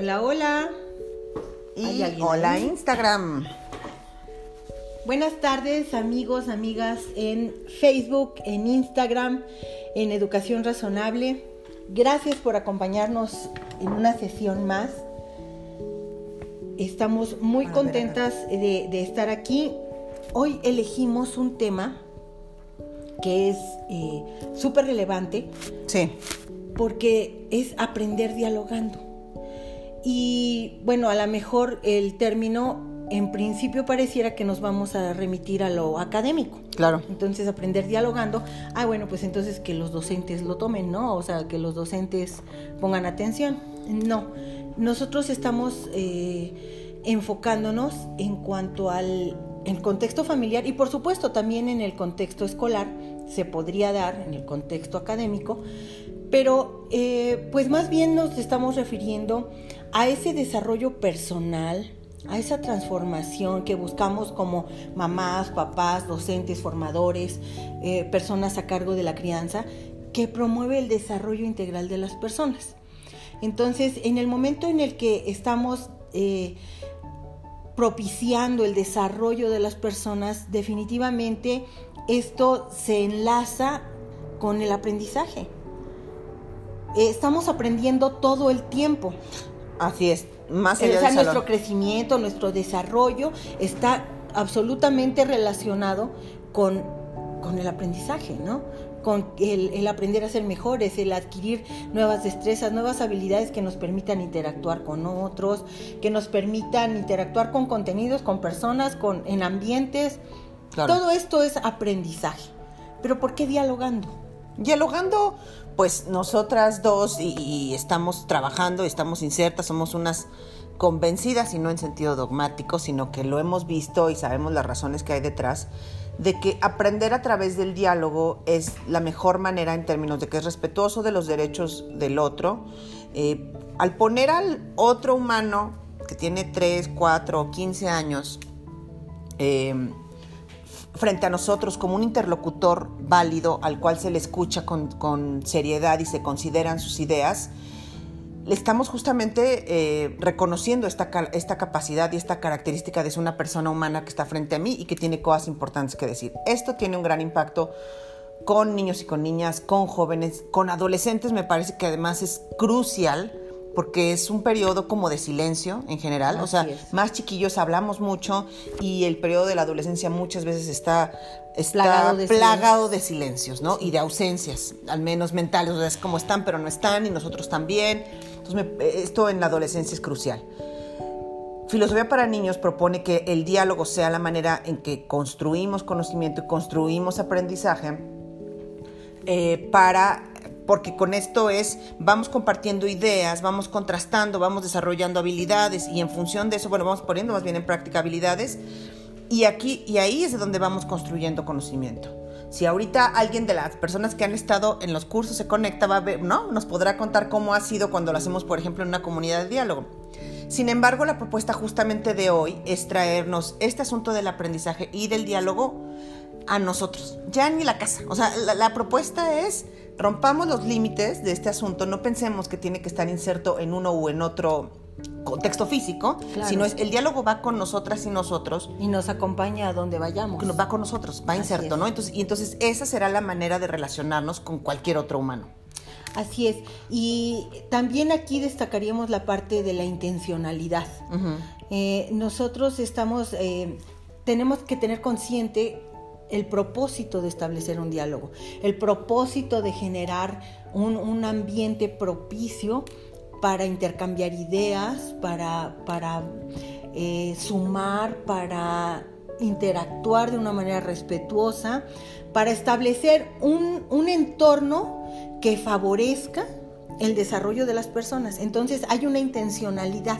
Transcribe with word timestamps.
Hola, 0.00 0.22
hola. 0.22 0.70
Y 1.74 2.04
hola 2.20 2.56
Instagram. 2.60 3.44
Buenas 5.06 5.40
tardes 5.40 5.92
amigos, 5.92 6.48
amigas 6.48 7.00
en 7.16 7.52
Facebook, 7.80 8.34
en 8.44 8.68
Instagram, 8.68 9.42
en 9.96 10.12
Educación 10.12 10.62
Razonable. 10.62 11.42
Gracias 11.88 12.36
por 12.36 12.54
acompañarnos 12.54 13.50
en 13.80 13.88
una 13.88 14.16
sesión 14.16 14.68
más. 14.68 14.90
Estamos 16.78 17.40
muy 17.40 17.66
contentas 17.66 18.48
de, 18.48 19.02
estar 19.02 19.28
aquí. 19.28 19.72
Hoy 20.32 20.60
elegimos 20.62 21.36
un 21.36 21.58
tema 21.58 22.00
que 23.20 23.50
es 23.50 23.56
eh, 23.90 24.22
súper 24.54 24.84
relevante. 24.84 25.50
Sí. 25.86 26.12
Porque 26.76 27.48
es 27.50 27.74
aprender 27.78 28.36
dialogando. 28.36 29.07
Y 30.04 30.80
bueno, 30.84 31.08
a 31.08 31.14
lo 31.14 31.26
mejor 31.26 31.80
el 31.82 32.16
término 32.16 33.06
en 33.10 33.32
principio 33.32 33.84
pareciera 33.86 34.34
que 34.34 34.44
nos 34.44 34.60
vamos 34.60 34.94
a 34.94 35.12
remitir 35.12 35.62
a 35.62 35.70
lo 35.70 35.98
académico. 35.98 36.60
Claro. 36.76 37.02
Entonces, 37.08 37.48
aprender 37.48 37.86
dialogando, 37.86 38.42
ah, 38.74 38.86
bueno, 38.86 39.08
pues 39.08 39.22
entonces 39.24 39.60
que 39.60 39.74
los 39.74 39.92
docentes 39.92 40.42
lo 40.42 40.56
tomen, 40.56 40.92
¿no? 40.92 41.14
O 41.14 41.22
sea, 41.22 41.48
que 41.48 41.58
los 41.58 41.74
docentes 41.74 42.42
pongan 42.80 43.06
atención. 43.06 43.58
No, 43.88 44.28
nosotros 44.76 45.30
estamos 45.30 45.88
eh, 45.94 47.00
enfocándonos 47.04 47.94
en 48.18 48.36
cuanto 48.36 48.90
al 48.90 49.36
el 49.64 49.82
contexto 49.82 50.24
familiar 50.24 50.66
y 50.66 50.72
por 50.72 50.88
supuesto 50.88 51.32
también 51.32 51.68
en 51.68 51.80
el 51.80 51.94
contexto 51.94 52.44
escolar, 52.44 52.88
se 53.28 53.44
podría 53.44 53.92
dar 53.92 54.24
en 54.26 54.34
el 54.34 54.44
contexto 54.44 54.96
académico, 54.96 55.60
pero 56.30 56.86
eh, 56.90 57.48
pues 57.52 57.68
más 57.68 57.90
bien 57.90 58.14
nos 58.14 58.38
estamos 58.38 58.76
refiriendo 58.76 59.50
a 59.92 60.08
ese 60.08 60.34
desarrollo 60.34 61.00
personal, 61.00 61.90
a 62.28 62.38
esa 62.38 62.60
transformación 62.60 63.64
que 63.64 63.74
buscamos 63.74 64.32
como 64.32 64.66
mamás, 64.94 65.50
papás, 65.50 66.06
docentes, 66.06 66.60
formadores, 66.60 67.40
eh, 67.82 68.04
personas 68.04 68.58
a 68.58 68.66
cargo 68.66 68.94
de 68.94 69.02
la 69.02 69.14
crianza, 69.14 69.64
que 70.12 70.28
promueve 70.28 70.78
el 70.78 70.88
desarrollo 70.88 71.44
integral 71.44 71.88
de 71.88 71.98
las 71.98 72.14
personas. 72.14 72.76
Entonces, 73.40 74.00
en 74.04 74.18
el 74.18 74.26
momento 74.26 74.66
en 74.66 74.80
el 74.80 74.96
que 74.96 75.30
estamos 75.30 75.90
eh, 76.12 76.56
propiciando 77.76 78.64
el 78.64 78.74
desarrollo 78.74 79.50
de 79.50 79.60
las 79.60 79.76
personas, 79.76 80.50
definitivamente 80.50 81.64
esto 82.08 82.68
se 82.72 83.04
enlaza 83.04 83.82
con 84.40 84.62
el 84.62 84.72
aprendizaje. 84.72 85.46
Eh, 86.96 87.08
estamos 87.08 87.48
aprendiendo 87.48 88.12
todo 88.12 88.50
el 88.50 88.62
tiempo. 88.64 89.12
Así 89.78 90.10
es, 90.10 90.26
más 90.50 90.82
allá 90.82 90.98
o 90.98 91.00
sea, 91.00 91.12
nuestro 91.12 91.44
crecimiento, 91.44 92.18
nuestro 92.18 92.52
desarrollo 92.52 93.32
está 93.60 94.04
absolutamente 94.34 95.24
relacionado 95.24 96.10
con, 96.52 96.82
con 97.42 97.58
el 97.58 97.66
aprendizaje, 97.66 98.36
¿no? 98.44 98.62
Con 99.02 99.26
el, 99.38 99.70
el, 99.74 99.86
aprender 99.86 100.24
a 100.24 100.28
ser 100.28 100.42
mejores, 100.42 100.98
el 100.98 101.12
adquirir 101.12 101.64
nuevas 101.92 102.24
destrezas, 102.24 102.72
nuevas 102.72 103.00
habilidades 103.00 103.52
que 103.52 103.62
nos 103.62 103.76
permitan 103.76 104.20
interactuar 104.20 104.82
con 104.82 105.06
otros, 105.06 105.64
que 106.02 106.10
nos 106.10 106.28
permitan 106.28 106.96
interactuar 106.96 107.52
con 107.52 107.66
contenidos, 107.66 108.22
con 108.22 108.40
personas, 108.40 108.96
con, 108.96 109.22
en 109.26 109.42
ambientes. 109.42 110.18
Todo 110.74 111.10
esto 111.10 111.42
es 111.42 111.56
aprendizaje. 111.56 112.50
Pero 113.02 113.18
¿por 113.20 113.34
qué 113.34 113.46
dialogando? 113.46 114.08
Dialogando 114.56 115.36
pues 115.78 116.08
nosotras 116.08 116.82
dos 116.82 117.20
y, 117.20 117.72
estamos 117.72 118.26
trabajando, 118.26 118.82
estamos 118.82 119.22
insertas, 119.22 119.66
somos 119.66 119.94
unas 119.94 120.26
convencidas 120.76 121.54
y 121.54 121.60
no 121.60 121.70
en 121.70 121.78
sentido 121.78 122.16
dogmático, 122.16 122.80
sino 122.80 123.12
que 123.12 123.22
lo 123.22 123.38
hemos 123.38 123.68
visto 123.68 124.10
y 124.10 124.16
sabemos 124.16 124.52
las 124.52 124.66
razones 124.66 125.04
que 125.04 125.12
hay 125.12 125.20
detrás, 125.20 125.68
de 126.18 126.40
que 126.40 126.58
aprender 126.62 127.14
a 127.14 127.22
través 127.22 127.56
del 127.56 127.74
diálogo 127.74 128.42
es 128.46 128.72
la 128.88 128.98
mejor 128.98 129.38
manera 129.38 129.72
en 129.72 129.86
términos 129.86 130.18
de 130.18 130.28
que 130.28 130.38
es 130.38 130.44
respetuoso 130.44 131.04
de 131.04 131.12
los 131.12 131.28
derechos 131.28 131.84
del 131.94 132.18
otro. 132.18 132.64
Eh, 133.14 133.52
al 133.78 133.96
poner 133.96 134.30
al 134.30 134.72
otro 134.74 135.14
humano 135.14 135.74
que 136.08 136.16
tiene 136.16 136.42
3, 136.42 136.90
4 136.96 137.40
o 137.40 137.50
15 137.52 137.88
años, 137.88 138.40
eh, 139.38 139.92
frente 140.98 141.26
a 141.26 141.30
nosotros 141.30 141.78
como 141.78 141.94
un 141.94 142.02
interlocutor 142.02 142.88
válido 143.00 143.60
al 143.62 143.80
cual 143.80 143.98
se 143.98 144.10
le 144.10 144.18
escucha 144.18 144.66
con, 144.66 145.42
seriedad 145.46 145.98
y 145.98 146.04
se 146.04 146.22
consideran 146.22 146.80
sus 146.80 147.00
ideas, 147.00 147.50
le 148.44 148.54
estamos 148.54 148.88
justamente 148.88 149.64
eh, 149.68 150.16
reconociendo 150.20 150.86
esta, 150.86 151.10
esta 151.32 151.58
capacidad 151.58 152.10
y 152.12 152.16
esta 152.16 152.40
característica 152.40 153.02
de 153.02 153.10
ser 153.10 153.20
una 153.20 153.36
persona 153.36 153.70
humana 153.70 154.02
que 154.02 154.08
está 154.08 154.26
frente 154.26 154.56
a 154.56 154.58
mí 154.58 154.76
y 154.78 154.86
que 154.86 154.96
tiene 154.96 155.20
cosas 155.22 155.48
importantes 155.48 155.96
que 155.96 156.06
decir. 156.06 156.32
Esto 156.46 156.76
tiene 156.76 156.96
un 156.96 157.02
gran 157.02 157.20
impacto 157.20 157.72
con 158.44 158.74
niños 158.74 159.02
y 159.02 159.04
con 159.04 159.22
niñas, 159.22 159.60
con 159.60 159.86
jóvenes, 159.86 160.44
con 160.50 160.70
adolescentes, 160.70 161.32
me 161.32 161.44
parece 161.44 161.76
que 161.76 161.86
además 161.86 162.22
es 162.22 162.42
crucial 162.58 163.32
porque 163.78 164.12
es 164.12 164.28
un 164.28 164.42
periodo 164.42 164.88
como 164.88 165.08
de 165.08 165.18
silencio 165.18 165.84
en 165.86 166.00
general, 166.00 166.40
o 166.40 166.48
sea, 166.48 166.66
más 166.90 167.12
chiquillos 167.12 167.58
hablamos 167.58 168.00
mucho 168.00 168.44
y 168.80 169.04
el 169.04 169.18
periodo 169.18 169.46
de 169.46 169.54
la 169.54 169.62
adolescencia 169.62 170.10
muchas 170.10 170.44
veces 170.44 170.66
está, 170.66 171.12
plagado, 171.70 172.88
de, 172.88 172.98
silencios, 172.98 173.62
¿no? 173.62 173.78
Y 173.80 173.92
de 173.92 174.00
ausencias, 174.00 174.74
al 174.88 175.00
menos 175.00 175.32
mentales, 175.32 175.74
o 175.74 175.78
sea, 175.78 175.86
es 175.86 175.96
como 175.96 176.16
están 176.16 176.44
pero 176.44 176.58
no 176.58 176.66
están 176.66 177.06
y 177.06 177.10
nosotros 177.10 177.48
también. 177.48 178.02
Entonces, 178.38 178.66
esto 178.80 179.28
en 179.28 179.38
la 179.38 179.46
adolescencia 179.46 179.94
es 179.94 180.00
crucial. 180.00 180.42
Filosofía 181.68 182.08
para 182.08 182.26
Niños 182.26 182.58
propone 182.58 183.04
que 183.04 183.26
el 183.28 183.44
diálogo 183.44 183.84
sea 183.84 184.10
la 184.10 184.18
manera 184.18 184.60
en 184.64 184.78
que 184.78 185.06
construimos 185.06 185.84
conocimiento 185.84 186.42
y 186.42 186.46
construimos 186.48 187.20
aprendizaje 187.20 187.96
eh, 189.26 189.68
para 189.70 190.27
porque 190.68 190.96
con 190.96 191.14
esto 191.14 191.48
es, 191.48 191.78
vamos 191.98 192.28
compartiendo 192.28 192.86
ideas, 192.86 193.40
vamos 193.40 193.70
contrastando, 193.70 194.38
vamos 194.38 194.62
desarrollando 194.62 195.18
habilidades 195.18 195.88
y 195.88 196.02
en 196.02 196.10
función 196.10 196.50
de 196.50 196.56
eso, 196.56 196.68
bueno, 196.68 196.84
vamos 196.84 197.00
poniendo 197.00 197.32
más 197.32 197.42
bien 197.42 197.56
en 197.56 197.64
práctica 197.64 198.00
habilidades 198.00 198.58
y 199.30 199.44
aquí 199.44 199.82
y 199.86 199.96
ahí 199.96 200.24
es 200.24 200.32
de 200.32 200.36
donde 200.36 200.58
vamos 200.58 200.84
construyendo 200.84 201.46
conocimiento. 201.46 202.14
Si 202.50 202.66
ahorita 202.66 203.06
alguien 203.06 203.46
de 203.46 203.54
las 203.54 203.76
personas 203.76 204.14
que 204.14 204.24
han 204.24 204.34
estado 204.34 204.78
en 204.82 204.92
los 204.92 205.06
cursos 205.06 205.38
se 205.38 205.46
conecta, 205.46 205.86
va 205.86 205.96
a 205.96 206.00
ver, 206.00 206.22
¿no? 206.22 206.52
Nos 206.52 206.66
podrá 206.66 206.98
contar 206.98 207.30
cómo 207.30 207.54
ha 207.54 207.60
sido 207.60 207.90
cuando 207.90 208.12
lo 208.12 208.18
hacemos, 208.18 208.44
por 208.44 208.58
ejemplo, 208.58 208.82
en 208.82 208.88
una 208.88 209.00
comunidad 209.00 209.44
de 209.44 209.48
diálogo. 209.48 209.86
Sin 210.48 210.68
embargo, 210.68 211.06
la 211.06 211.16
propuesta 211.16 211.54
justamente 211.54 212.12
de 212.12 212.28
hoy 212.28 212.60
es 212.66 212.88
traernos 212.88 213.56
este 213.60 213.80
asunto 213.80 214.12
del 214.12 214.26
aprendizaje 214.26 214.90
y 214.92 215.08
del 215.08 215.24
diálogo 215.24 215.88
a 216.48 216.58
nosotros, 216.58 217.18
ya 217.30 217.50
ni 217.50 217.64
la 217.64 217.78
casa. 217.78 218.02
O 218.08 218.16
sea, 218.16 218.32
la, 218.36 218.74
propuesta 218.74 219.40
es 219.40 219.66
rompamos 219.98 220.46
los 220.46 220.64
límites 220.64 221.22
de 221.24 221.32
este 221.32 221.48
asunto, 221.48 221.84
no 221.84 222.02
pensemos 222.02 222.48
que 222.48 222.56
tiene 222.56 222.80
que 222.80 222.88
estar 222.88 223.08
inserto 223.08 223.58
en 223.58 223.74
uno 223.74 223.92
u 223.92 224.08
en 224.08 224.22
otro 224.22 224.70
contexto 225.24 225.66
físico, 225.66 226.16
sino 226.48 226.64
es 226.64 226.74
el 226.78 226.90
diálogo 226.90 227.22
va 227.22 227.40
con 227.42 227.58
nosotras 227.58 228.06
y 228.06 228.10
nosotros. 228.10 228.70
Y 228.78 228.88
nos 228.88 229.08
acompaña 229.08 229.68
a 229.68 229.72
donde 229.72 229.98
vayamos. 229.98 230.42
Va 230.58 230.68
con 230.68 230.80
nosotros, 230.80 231.22
va 231.28 231.36
inserto, 231.36 231.76
¿no? 231.76 231.86
Entonces, 231.86 232.14
y 232.14 232.20
entonces 232.20 232.56
esa 232.60 232.86
será 232.86 233.08
la 233.08 233.20
manera 233.20 233.58
de 233.58 233.66
relacionarnos 233.66 234.40
con 234.40 234.60
cualquier 234.60 234.96
otro 234.96 235.18
humano. 235.18 235.48
Así 236.14 236.48
es. 236.48 236.56
Y 236.88 237.48
también 237.70 238.12
aquí 238.12 238.40
destacaríamos 238.40 239.10
la 239.10 239.24
parte 239.24 239.62
de 239.62 239.72
la 239.72 239.84
intencionalidad. 239.84 240.86
Eh, 241.70 242.08
nosotros 242.12 242.78
estamos, 242.78 243.34
eh, 243.34 243.78
tenemos 244.24 244.60
que 244.60 244.76
tener 244.76 245.00
consciente 245.00 245.82
el 246.30 246.46
propósito 246.46 247.22
de 247.22 247.28
establecer 247.28 247.80
un 247.80 247.90
diálogo, 247.90 248.30
el 248.62 248.76
propósito 248.76 249.62
de 249.62 249.72
generar 249.72 250.40
un, 250.72 251.24
ambiente 251.24 251.88
propicio 251.88 252.84
para 253.40 253.64
intercambiar 253.64 254.32
ideas, 254.32 255.14
para, 255.20 255.76
para 255.86 256.22
eh, 256.94 257.36
sumar, 257.38 258.24
para 258.24 259.06
interactuar 259.40 260.30
de 260.30 260.38
una 260.38 260.52
manera 260.52 260.80
respetuosa, 260.80 261.84
para 262.32 262.50
establecer 262.50 263.28
un, 263.40 263.84
un, 263.90 264.08
entorno 264.08 265.38
que 265.40 265.56
favorezca 265.56 266.46
el 267.00 267.14
desarrollo 267.14 267.66
de 267.66 267.74
las 267.74 267.86
personas. 267.86 268.38
Entonces 268.38 268.82
hay 268.88 269.06
una 269.06 269.18
intencionalidad, 269.18 270.18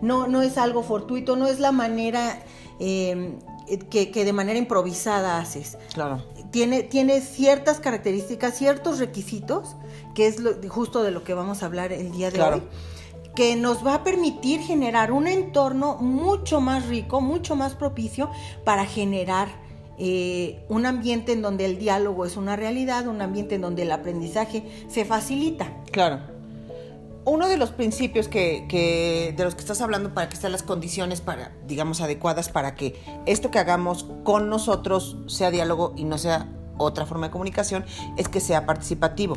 no, 0.00 0.26
no 0.26 0.42
es 0.42 0.58
algo 0.58 0.82
fortuito, 0.82 1.36
no 1.36 1.46
es 1.46 1.60
la 1.60 1.72
manera 1.72 2.40
eh, 2.80 3.38
que, 3.90 4.24
de 4.24 4.32
manera 4.32 4.58
improvisada 4.58 5.38
haces. 5.38 5.78
Claro. 5.92 6.24
Tiene, 6.50 6.82
tiene 6.82 7.20
ciertas 7.20 7.80
características, 7.80 8.56
ciertos 8.56 8.98
requisitos, 8.98 9.76
que 10.14 10.26
es 10.26 10.36
justo 10.68 11.02
de 11.02 11.10
lo 11.10 11.24
que 11.24 11.34
vamos 11.34 11.62
a 11.62 11.66
hablar 11.66 11.92
el 11.92 12.12
día 12.12 12.30
de 12.30 12.42
hoy, 12.42 12.62
que 13.34 13.56
nos 13.56 13.86
va 13.86 13.94
a 13.94 14.04
permitir 14.04 14.60
generar 14.60 15.12
un 15.12 15.26
entorno 15.26 15.96
mucho 15.96 16.60
más 16.60 16.86
rico, 16.86 17.20
mucho 17.20 17.56
más 17.56 17.74
propicio 17.74 18.30
para 18.64 18.86
generar 18.86 19.48
eh, 19.98 20.64
un 20.68 20.86
ambiente 20.86 21.32
en 21.32 21.42
donde 21.42 21.64
el 21.64 21.78
diálogo 21.78 22.24
es 22.24 22.36
una 22.36 22.56
realidad, 22.56 23.06
un 23.06 23.22
ambiente 23.22 23.54
en 23.54 23.62
donde 23.62 23.82
el 23.82 23.92
aprendizaje 23.92 24.64
se 24.88 25.04
facilita. 25.04 25.72
Claro. 25.90 26.35
Uno 27.26 27.48
de 27.48 27.56
los 27.56 27.70
principios 27.70 28.28
que, 28.28 29.34
de 29.36 29.44
los 29.44 29.56
que 29.56 29.60
estás 29.60 29.80
hablando 29.80 30.14
para 30.14 30.28
que 30.28 30.36
estén 30.36 30.52
las 30.52 30.62
condiciones 30.62 31.20
para, 31.20 31.52
digamos, 31.66 32.00
adecuadas 32.00 32.48
para 32.48 32.76
que 32.76 33.02
esto 33.26 33.50
que 33.50 33.58
hagamos 33.58 34.06
con 34.22 34.48
nosotros 34.48 35.16
sea 35.26 35.50
diálogo 35.50 35.92
y 35.96 36.04
no 36.04 36.18
sea 36.18 36.48
otra 36.78 37.04
forma 37.04 37.26
de 37.26 37.32
comunicación, 37.32 37.84
es 38.16 38.28
que 38.28 38.40
sea 38.40 38.64
participativo. 38.64 39.36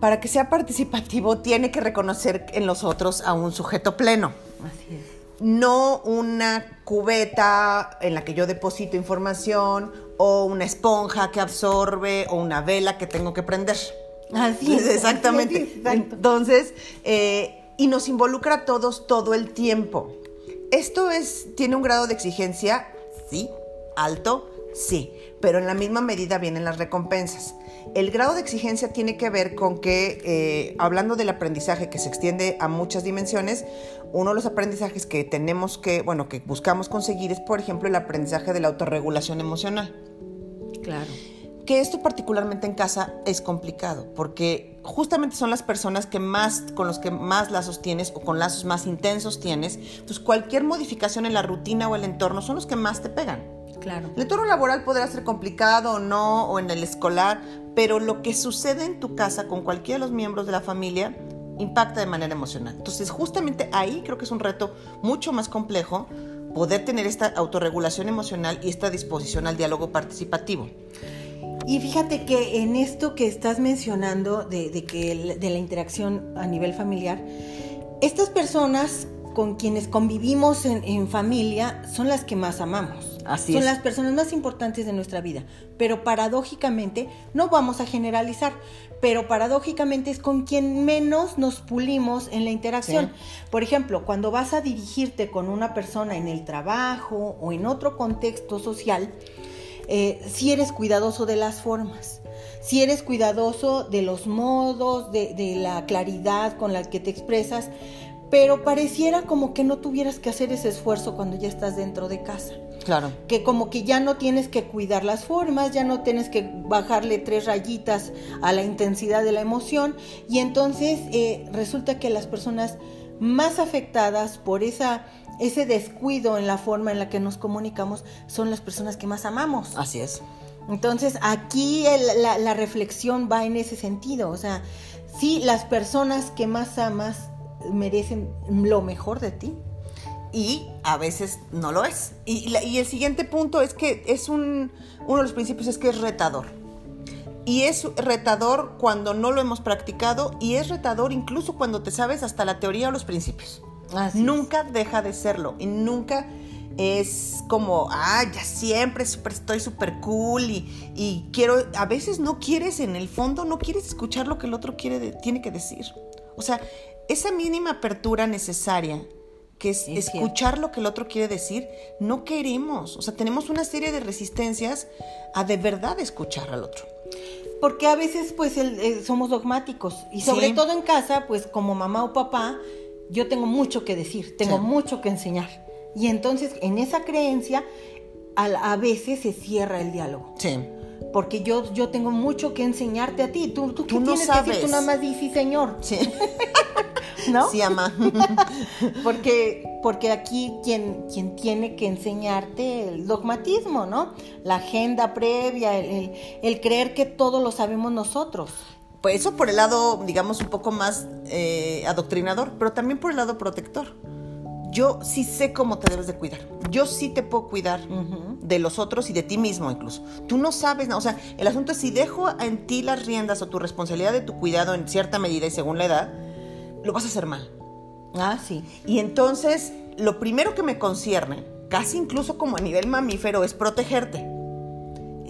Para 0.00 0.20
que 0.20 0.28
sea 0.28 0.48
participativo 0.48 1.38
tiene 1.38 1.70
que 1.70 1.80
reconocer 1.82 2.46
en 2.54 2.66
los 2.66 2.82
otros 2.82 3.20
a 3.20 3.34
un 3.34 3.52
sujeto 3.52 3.98
pleno. 3.98 4.32
Así 4.64 4.96
es. 4.96 5.12
No 5.38 5.98
una 5.98 6.80
cubeta 6.84 7.98
en 8.00 8.14
la 8.14 8.24
que 8.24 8.32
yo 8.32 8.46
deposito 8.46 8.96
información 8.96 9.92
o 10.16 10.44
una 10.44 10.64
esponja 10.64 11.30
que 11.30 11.40
absorbe 11.40 12.26
o 12.30 12.36
una 12.36 12.62
vela 12.62 12.96
que 12.96 13.06
tengo 13.06 13.34
que 13.34 13.42
prender. 13.42 13.76
Así 14.32 14.74
es. 14.74 14.86
Exactamente. 14.86 15.82
Entonces, 15.84 16.74
eh, 17.04 17.62
y 17.76 17.86
nos 17.86 18.08
involucra 18.08 18.54
a 18.54 18.64
todos 18.64 19.06
todo 19.06 19.34
el 19.34 19.50
tiempo. 19.50 20.12
Esto 20.70 21.10
es, 21.10 21.54
tiene 21.56 21.76
un 21.76 21.82
grado 21.82 22.06
de 22.06 22.14
exigencia, 22.14 22.88
sí, 23.30 23.48
alto, 23.96 24.48
sí, 24.74 25.12
pero 25.40 25.58
en 25.58 25.66
la 25.66 25.74
misma 25.74 26.00
medida 26.00 26.38
vienen 26.38 26.64
las 26.64 26.78
recompensas. 26.78 27.54
El 27.94 28.10
grado 28.10 28.34
de 28.34 28.40
exigencia 28.40 28.92
tiene 28.92 29.16
que 29.18 29.28
ver 29.28 29.54
con 29.54 29.80
que, 29.80 30.22
eh, 30.24 30.76
hablando 30.78 31.16
del 31.16 31.28
aprendizaje 31.28 31.90
que 31.90 31.98
se 31.98 32.08
extiende 32.08 32.56
a 32.60 32.68
muchas 32.68 33.04
dimensiones, 33.04 33.66
uno 34.12 34.30
de 34.30 34.34
los 34.34 34.46
aprendizajes 34.46 35.04
que 35.04 35.24
tenemos 35.24 35.76
que, 35.76 36.02
bueno, 36.02 36.28
que 36.28 36.40
buscamos 36.40 36.88
conseguir 36.88 37.32
es, 37.32 37.40
por 37.40 37.60
ejemplo, 37.60 37.88
el 37.88 37.94
aprendizaje 37.94 38.52
de 38.52 38.60
la 38.60 38.68
autorregulación 38.68 39.40
emocional. 39.40 39.94
Claro. 40.82 41.10
Que 41.66 41.80
esto 41.80 42.02
particularmente 42.02 42.66
en 42.66 42.74
casa 42.74 43.14
es 43.24 43.40
complicado, 43.40 44.08
porque 44.16 44.80
justamente 44.82 45.36
son 45.36 45.50
las 45.50 45.62
personas 45.62 46.06
que 46.06 46.18
más, 46.18 46.64
con 46.74 46.88
los 46.88 46.98
que 46.98 47.10
más 47.10 47.50
lazos 47.52 47.80
tienes 47.82 48.12
o 48.14 48.20
con 48.20 48.38
lazos 48.38 48.64
más 48.64 48.86
intensos 48.86 49.38
tienes, 49.38 49.78
pues 50.06 50.18
cualquier 50.18 50.64
modificación 50.64 51.24
en 51.24 51.34
la 51.34 51.42
rutina 51.42 51.88
o 51.88 51.94
el 51.94 52.04
entorno 52.04 52.42
son 52.42 52.56
los 52.56 52.66
que 52.66 52.74
más 52.74 53.00
te 53.00 53.08
pegan. 53.08 53.42
Claro. 53.80 54.10
El 54.14 54.22
entorno 54.22 54.44
laboral 54.44 54.84
podrá 54.84 55.06
ser 55.08 55.24
complicado 55.24 55.94
o 55.94 55.98
no, 55.98 56.44
o 56.44 56.58
en 56.58 56.70
el 56.70 56.82
escolar, 56.82 57.42
pero 57.74 58.00
lo 58.00 58.22
que 58.22 58.34
sucede 58.34 58.84
en 58.84 59.00
tu 59.00 59.14
casa 59.14 59.48
con 59.48 59.62
cualquiera 59.62 59.98
de 59.98 60.06
los 60.06 60.12
miembros 60.12 60.46
de 60.46 60.52
la 60.52 60.60
familia 60.60 61.16
impacta 61.58 62.00
de 62.00 62.06
manera 62.06 62.32
emocional. 62.32 62.74
Entonces, 62.76 63.10
justamente 63.10 63.68
ahí 63.72 64.02
creo 64.04 64.18
que 64.18 64.24
es 64.24 64.30
un 64.30 64.40
reto 64.40 64.74
mucho 65.02 65.32
más 65.32 65.48
complejo 65.48 66.06
poder 66.54 66.84
tener 66.84 67.06
esta 67.06 67.26
autorregulación 67.28 68.08
emocional 68.08 68.58
y 68.62 68.68
esta 68.68 68.90
disposición 68.90 69.46
al 69.46 69.56
diálogo 69.56 69.90
participativo. 69.90 70.68
Y 71.66 71.80
fíjate 71.80 72.24
que 72.24 72.62
en 72.62 72.76
esto 72.76 73.14
que 73.14 73.26
estás 73.26 73.58
mencionando 73.58 74.44
de, 74.44 74.70
que 74.84 75.36
de 75.38 75.50
la 75.50 75.58
interacción 75.58 76.34
a 76.36 76.46
nivel 76.46 76.74
familiar, 76.74 77.22
estas 78.00 78.30
personas 78.30 79.06
con 79.34 79.54
quienes 79.54 79.88
convivimos 79.88 80.66
en, 80.66 81.08
familia 81.08 81.82
son 81.90 82.08
las 82.08 82.24
que 82.24 82.36
más 82.36 82.60
amamos. 82.60 83.18
Así 83.24 83.52
son 83.52 83.62
es. 83.62 83.66
las 83.66 83.78
personas 83.78 84.12
más 84.12 84.32
importantes 84.32 84.84
de 84.84 84.92
nuestra 84.92 85.20
vida. 85.20 85.44
Pero 85.78 86.04
paradójicamente, 86.04 87.08
no 87.32 87.48
vamos 87.48 87.80
a 87.80 87.86
generalizar, 87.86 88.52
pero 89.00 89.28
paradójicamente 89.28 90.10
es 90.10 90.18
con 90.18 90.42
quien 90.42 90.84
menos 90.84 91.38
nos 91.38 91.60
pulimos 91.60 92.28
en 92.30 92.44
la 92.44 92.50
interacción. 92.50 93.10
Por 93.50 93.62
ejemplo, 93.62 94.04
cuando 94.04 94.30
vas 94.30 94.52
a 94.52 94.60
dirigirte 94.60 95.30
con 95.30 95.48
una 95.48 95.72
persona 95.72 96.16
en 96.16 96.28
el 96.28 96.44
trabajo 96.44 97.36
o 97.40 97.52
en 97.52 97.64
otro 97.66 97.96
contexto 97.96 98.58
social, 98.58 99.12
eh, 99.88 100.20
si 100.32 100.52
eres 100.52 100.72
cuidadoso 100.72 101.26
de 101.26 101.36
las 101.36 101.60
formas, 101.60 102.20
si 102.60 102.82
eres 102.82 103.02
cuidadoso 103.02 103.84
de 103.84 104.02
los 104.02 104.26
modos, 104.26 105.10
de, 105.12 105.54
la 105.56 105.86
claridad 105.86 106.56
con 106.56 106.72
la 106.72 106.84
que 106.84 107.00
te 107.00 107.10
expresas, 107.10 107.70
pero 108.30 108.64
pareciera 108.64 109.22
como 109.22 109.52
que 109.52 109.64
no 109.64 109.78
tuvieras 109.78 110.18
que 110.18 110.30
hacer 110.30 110.52
ese 110.52 110.68
esfuerzo 110.68 111.16
cuando 111.16 111.36
ya 111.36 111.48
estás 111.48 111.76
dentro 111.76 112.08
de 112.08 112.22
casa. 112.22 112.54
Claro. 112.84 113.12
Que 113.28 113.42
como 113.42 113.68
que 113.68 113.84
ya 113.84 114.00
no 114.00 114.16
tienes 114.16 114.48
que 114.48 114.64
cuidar 114.64 115.04
las 115.04 115.24
formas, 115.24 115.72
ya 115.72 115.84
no 115.84 116.02
tienes 116.02 116.28
que 116.28 116.50
bajarle 116.64 117.18
tres 117.18 117.44
rayitas 117.44 118.12
a 118.40 118.52
la 118.52 118.62
intensidad 118.62 119.22
de 119.22 119.32
la 119.32 119.40
emoción 119.40 119.96
y 120.28 120.38
entonces 120.38 121.00
eh, 121.12 121.44
resulta 121.52 121.98
que 121.98 122.10
las 122.10 122.26
personas 122.26 122.78
más 123.20 123.58
afectadas 123.60 124.38
por 124.38 124.64
esa 124.64 125.06
ese 125.42 125.66
descuido 125.66 126.38
en 126.38 126.46
la 126.46 126.56
forma 126.56 126.92
en 126.92 127.00
la 127.00 127.08
que 127.08 127.18
nos 127.18 127.36
comunicamos 127.36 128.04
son 128.28 128.50
las 128.50 128.60
personas 128.60 128.96
que 128.96 129.08
más 129.08 129.24
amamos. 129.24 129.76
Así 129.76 130.00
es. 130.00 130.22
Entonces 130.68 131.18
aquí 131.20 131.84
la, 132.16 132.54
reflexión 132.54 133.28
va 133.30 133.44
en 133.44 133.56
ese 133.56 133.74
sentido, 133.74 134.30
o 134.30 134.36
sea, 134.36 134.62
sí, 135.18 135.40
las 135.42 135.64
personas 135.64 136.30
que 136.30 136.46
más 136.46 136.78
amas 136.78 137.28
merecen 137.72 138.30
lo 138.48 138.82
mejor 138.82 139.18
de 139.18 139.32
ti. 139.32 139.54
Y 140.34 140.66
a 140.82 140.96
veces 140.96 141.40
no 141.50 141.72
lo 141.72 141.84
es. 141.84 142.12
Y, 142.24 142.56
y 142.64 142.78
el 142.78 142.86
siguiente 142.86 143.24
punto 143.24 143.60
es 143.60 143.74
que 143.74 144.02
es 144.06 144.30
un, 144.30 144.72
uno 145.06 145.16
de 145.16 145.22
los 145.24 145.32
principios 145.32 145.66
es 145.66 145.76
que 145.76 145.90
es 145.90 146.00
retador. 146.00 146.46
Y 147.44 147.62
es 147.62 147.84
retador 147.96 148.76
cuando 148.78 149.12
no 149.12 149.32
lo 149.32 149.40
hemos 149.40 149.60
practicado 149.60 150.30
y 150.40 150.54
es 150.54 150.68
retador 150.68 151.12
incluso 151.12 151.56
cuando 151.56 151.82
te 151.82 151.90
sabes 151.90 152.22
hasta 152.22 152.44
la 152.44 152.60
teoría 152.60 152.88
o 152.88 152.92
los 152.92 153.04
principios 153.04 153.60
nunca 154.14 154.64
deja 154.64 155.02
de 155.02 155.12
serlo 155.12 155.54
y 155.58 155.66
nunca 155.66 156.26
es 156.78 157.42
como, 157.48 157.88
ah, 157.90 158.24
ya 158.32 158.42
siempre 158.42 159.04
estoy 159.04 159.60
súper 159.60 160.00
cool 160.00 160.50
y, 160.50 161.28
quiero, 161.32 161.66
a 161.76 161.86
veces 161.86 162.18
no 162.18 162.38
quieres 162.38 162.80
en 162.80 162.96
el 162.96 163.08
fondo, 163.08 163.44
no 163.44 163.58
quieres 163.58 163.86
escuchar 163.86 164.26
lo 164.26 164.38
que 164.38 164.46
el 164.46 164.54
otro 164.54 164.76
quiere 164.76 165.12
tiene 165.22 165.42
que 165.42 165.50
decir. 165.50 165.84
O 166.36 166.42
sea, 166.42 166.60
esa 167.08 167.30
mínima 167.30 167.72
apertura 167.72 168.26
necesaria, 168.26 169.04
que 169.58 169.70
es 169.70 169.86
escuchar 169.86 170.58
lo 170.58 170.72
que 170.72 170.80
el 170.80 170.86
otro 170.86 171.08
quiere 171.08 171.28
decir, 171.28 171.68
no 172.00 172.24
queremos. 172.24 172.96
O 172.96 173.02
sea, 173.02 173.14
tenemos 173.14 173.48
una 173.48 173.64
serie 173.64 173.92
de 173.92 174.00
resistencias 174.00 174.88
a 175.34 175.44
de 175.44 175.56
verdad 175.56 176.00
escuchar 176.00 176.50
al 176.50 176.64
otro 176.64 176.86
porque 177.60 177.86
a 177.86 177.94
veces 177.94 178.32
pues 178.32 178.56
eh, 178.56 179.04
somos 179.04 179.30
dogmáticos 179.30 179.94
y 180.12 180.22
sobre 180.22 180.50
todo 180.50 180.72
en 180.72 180.82
casa 180.82 181.26
pues 181.28 181.46
como 181.46 181.76
mamá 181.76 182.02
o 182.02 182.12
papá 182.12 182.58
yo 183.12 183.28
tengo 183.28 183.46
mucho 183.46 183.84
que 183.84 183.94
decir, 183.94 184.36
tengo 184.36 184.58
mucho 184.58 185.00
que 185.00 185.10
enseñar. 185.10 185.48
Y 185.94 186.06
entonces 186.06 186.54
en 186.62 186.78
esa 186.78 187.04
creencia 187.04 187.64
a, 188.34 188.76
veces 188.76 189.20
se 189.20 189.32
cierra 189.32 189.80
el 189.80 189.92
diálogo. 189.92 190.34
Sí. 190.38 190.58
Porque 191.12 191.42
yo, 191.42 191.72
yo 191.74 191.90
tengo 191.90 192.10
mucho 192.10 192.54
que 192.54 192.64
enseñarte 192.64 193.22
a 193.22 193.30
ti. 193.30 193.48
Tú, 193.48 193.74
tú, 193.74 193.86
¿qué 193.86 193.96
no 193.96 194.12
tienes 194.12 194.26
sabes. 194.26 194.44
que 194.44 194.50
decir? 194.50 194.64
Tú 194.64 194.70
nada 194.70 194.82
más 194.86 195.00
dices, 195.00 195.32
señor. 195.32 195.76
Sí. 195.82 195.98
¿No? 197.30 197.48
Sí, 197.50 197.60
ama. 197.60 197.94
porque, 199.04 199.62
porque 199.82 200.10
aquí 200.10 200.54
quien, 200.64 201.04
quien 201.12 201.36
tiene 201.36 201.76
que 201.76 201.86
enseñarte 201.86 202.88
el 202.88 203.06
dogmatismo, 203.06 203.84
¿no? 203.84 204.14
La 204.42 204.56
agenda 204.56 205.12
previa, 205.12 205.78
el, 205.78 206.12
el 206.42 206.60
creer 206.60 206.94
que 206.94 207.04
todo 207.04 207.40
lo 207.40 207.52
sabemos 207.52 207.92
nosotros 207.92 208.50
pues 209.02 209.16
eso 209.16 209.36
por 209.36 209.50
el 209.50 209.56
lado, 209.56 210.02
digamos, 210.06 210.40
un 210.40 210.46
poco 210.46 210.70
más 210.70 211.06
eh, 211.26 211.84
adoctrinador, 211.86 212.52
pero 212.58 212.72
también 212.72 212.98
por 212.98 213.10
el 213.10 213.16
lado 213.16 213.36
protector. 213.36 213.88
Yo 214.70 215.00
sí 215.02 215.24
sé 215.24 215.52
cómo 215.52 215.78
te 215.78 215.90
debes 215.90 216.06
de 216.06 216.14
cuidar. 216.14 216.40
Yo 216.70 216.86
sí 216.86 217.10
te 217.10 217.22
puedo 217.22 217.48
cuidar 217.48 217.80
de 217.86 218.58
los 218.58 218.78
otros 218.78 219.10
y 219.10 219.12
de 219.12 219.22
ti 219.22 219.36
mismo 219.36 219.70
incluso. 219.70 220.02
Tú 220.28 220.38
no 220.38 220.50
sabes, 220.50 220.88
o 220.90 221.00
sea, 221.00 221.18
el 221.36 221.46
asunto 221.46 221.72
es 221.72 221.78
si 221.78 221.90
dejo 221.90 222.30
en 222.40 222.66
ti 222.66 222.80
las 222.80 223.04
riendas 223.04 223.42
o 223.42 223.48
tu 223.48 223.58
responsabilidad 223.58 224.12
de 224.12 224.22
tu 224.22 224.38
cuidado 224.38 224.72
en 224.72 224.88
cierta 224.88 225.18
medida 225.18 225.46
y 225.46 225.50
según 225.50 225.76
la 225.76 225.84
edad, 225.84 226.12
lo 226.82 226.92
vas 226.94 227.04
a 227.04 227.08
hacer 227.08 227.26
mal. 227.26 227.50
Ah, 228.14 228.38
sí. 228.42 228.64
Y 228.86 228.98
entonces, 228.98 229.74
lo 229.98 230.18
primero 230.18 230.54
que 230.54 230.62
me 230.62 230.78
concierne, 230.78 231.44
casi 231.68 231.98
incluso 231.98 232.38
como 232.38 232.56
a 232.56 232.60
nivel 232.60 232.86
mamífero, 232.86 233.44
es 233.44 233.52
protegerte. 233.52 234.26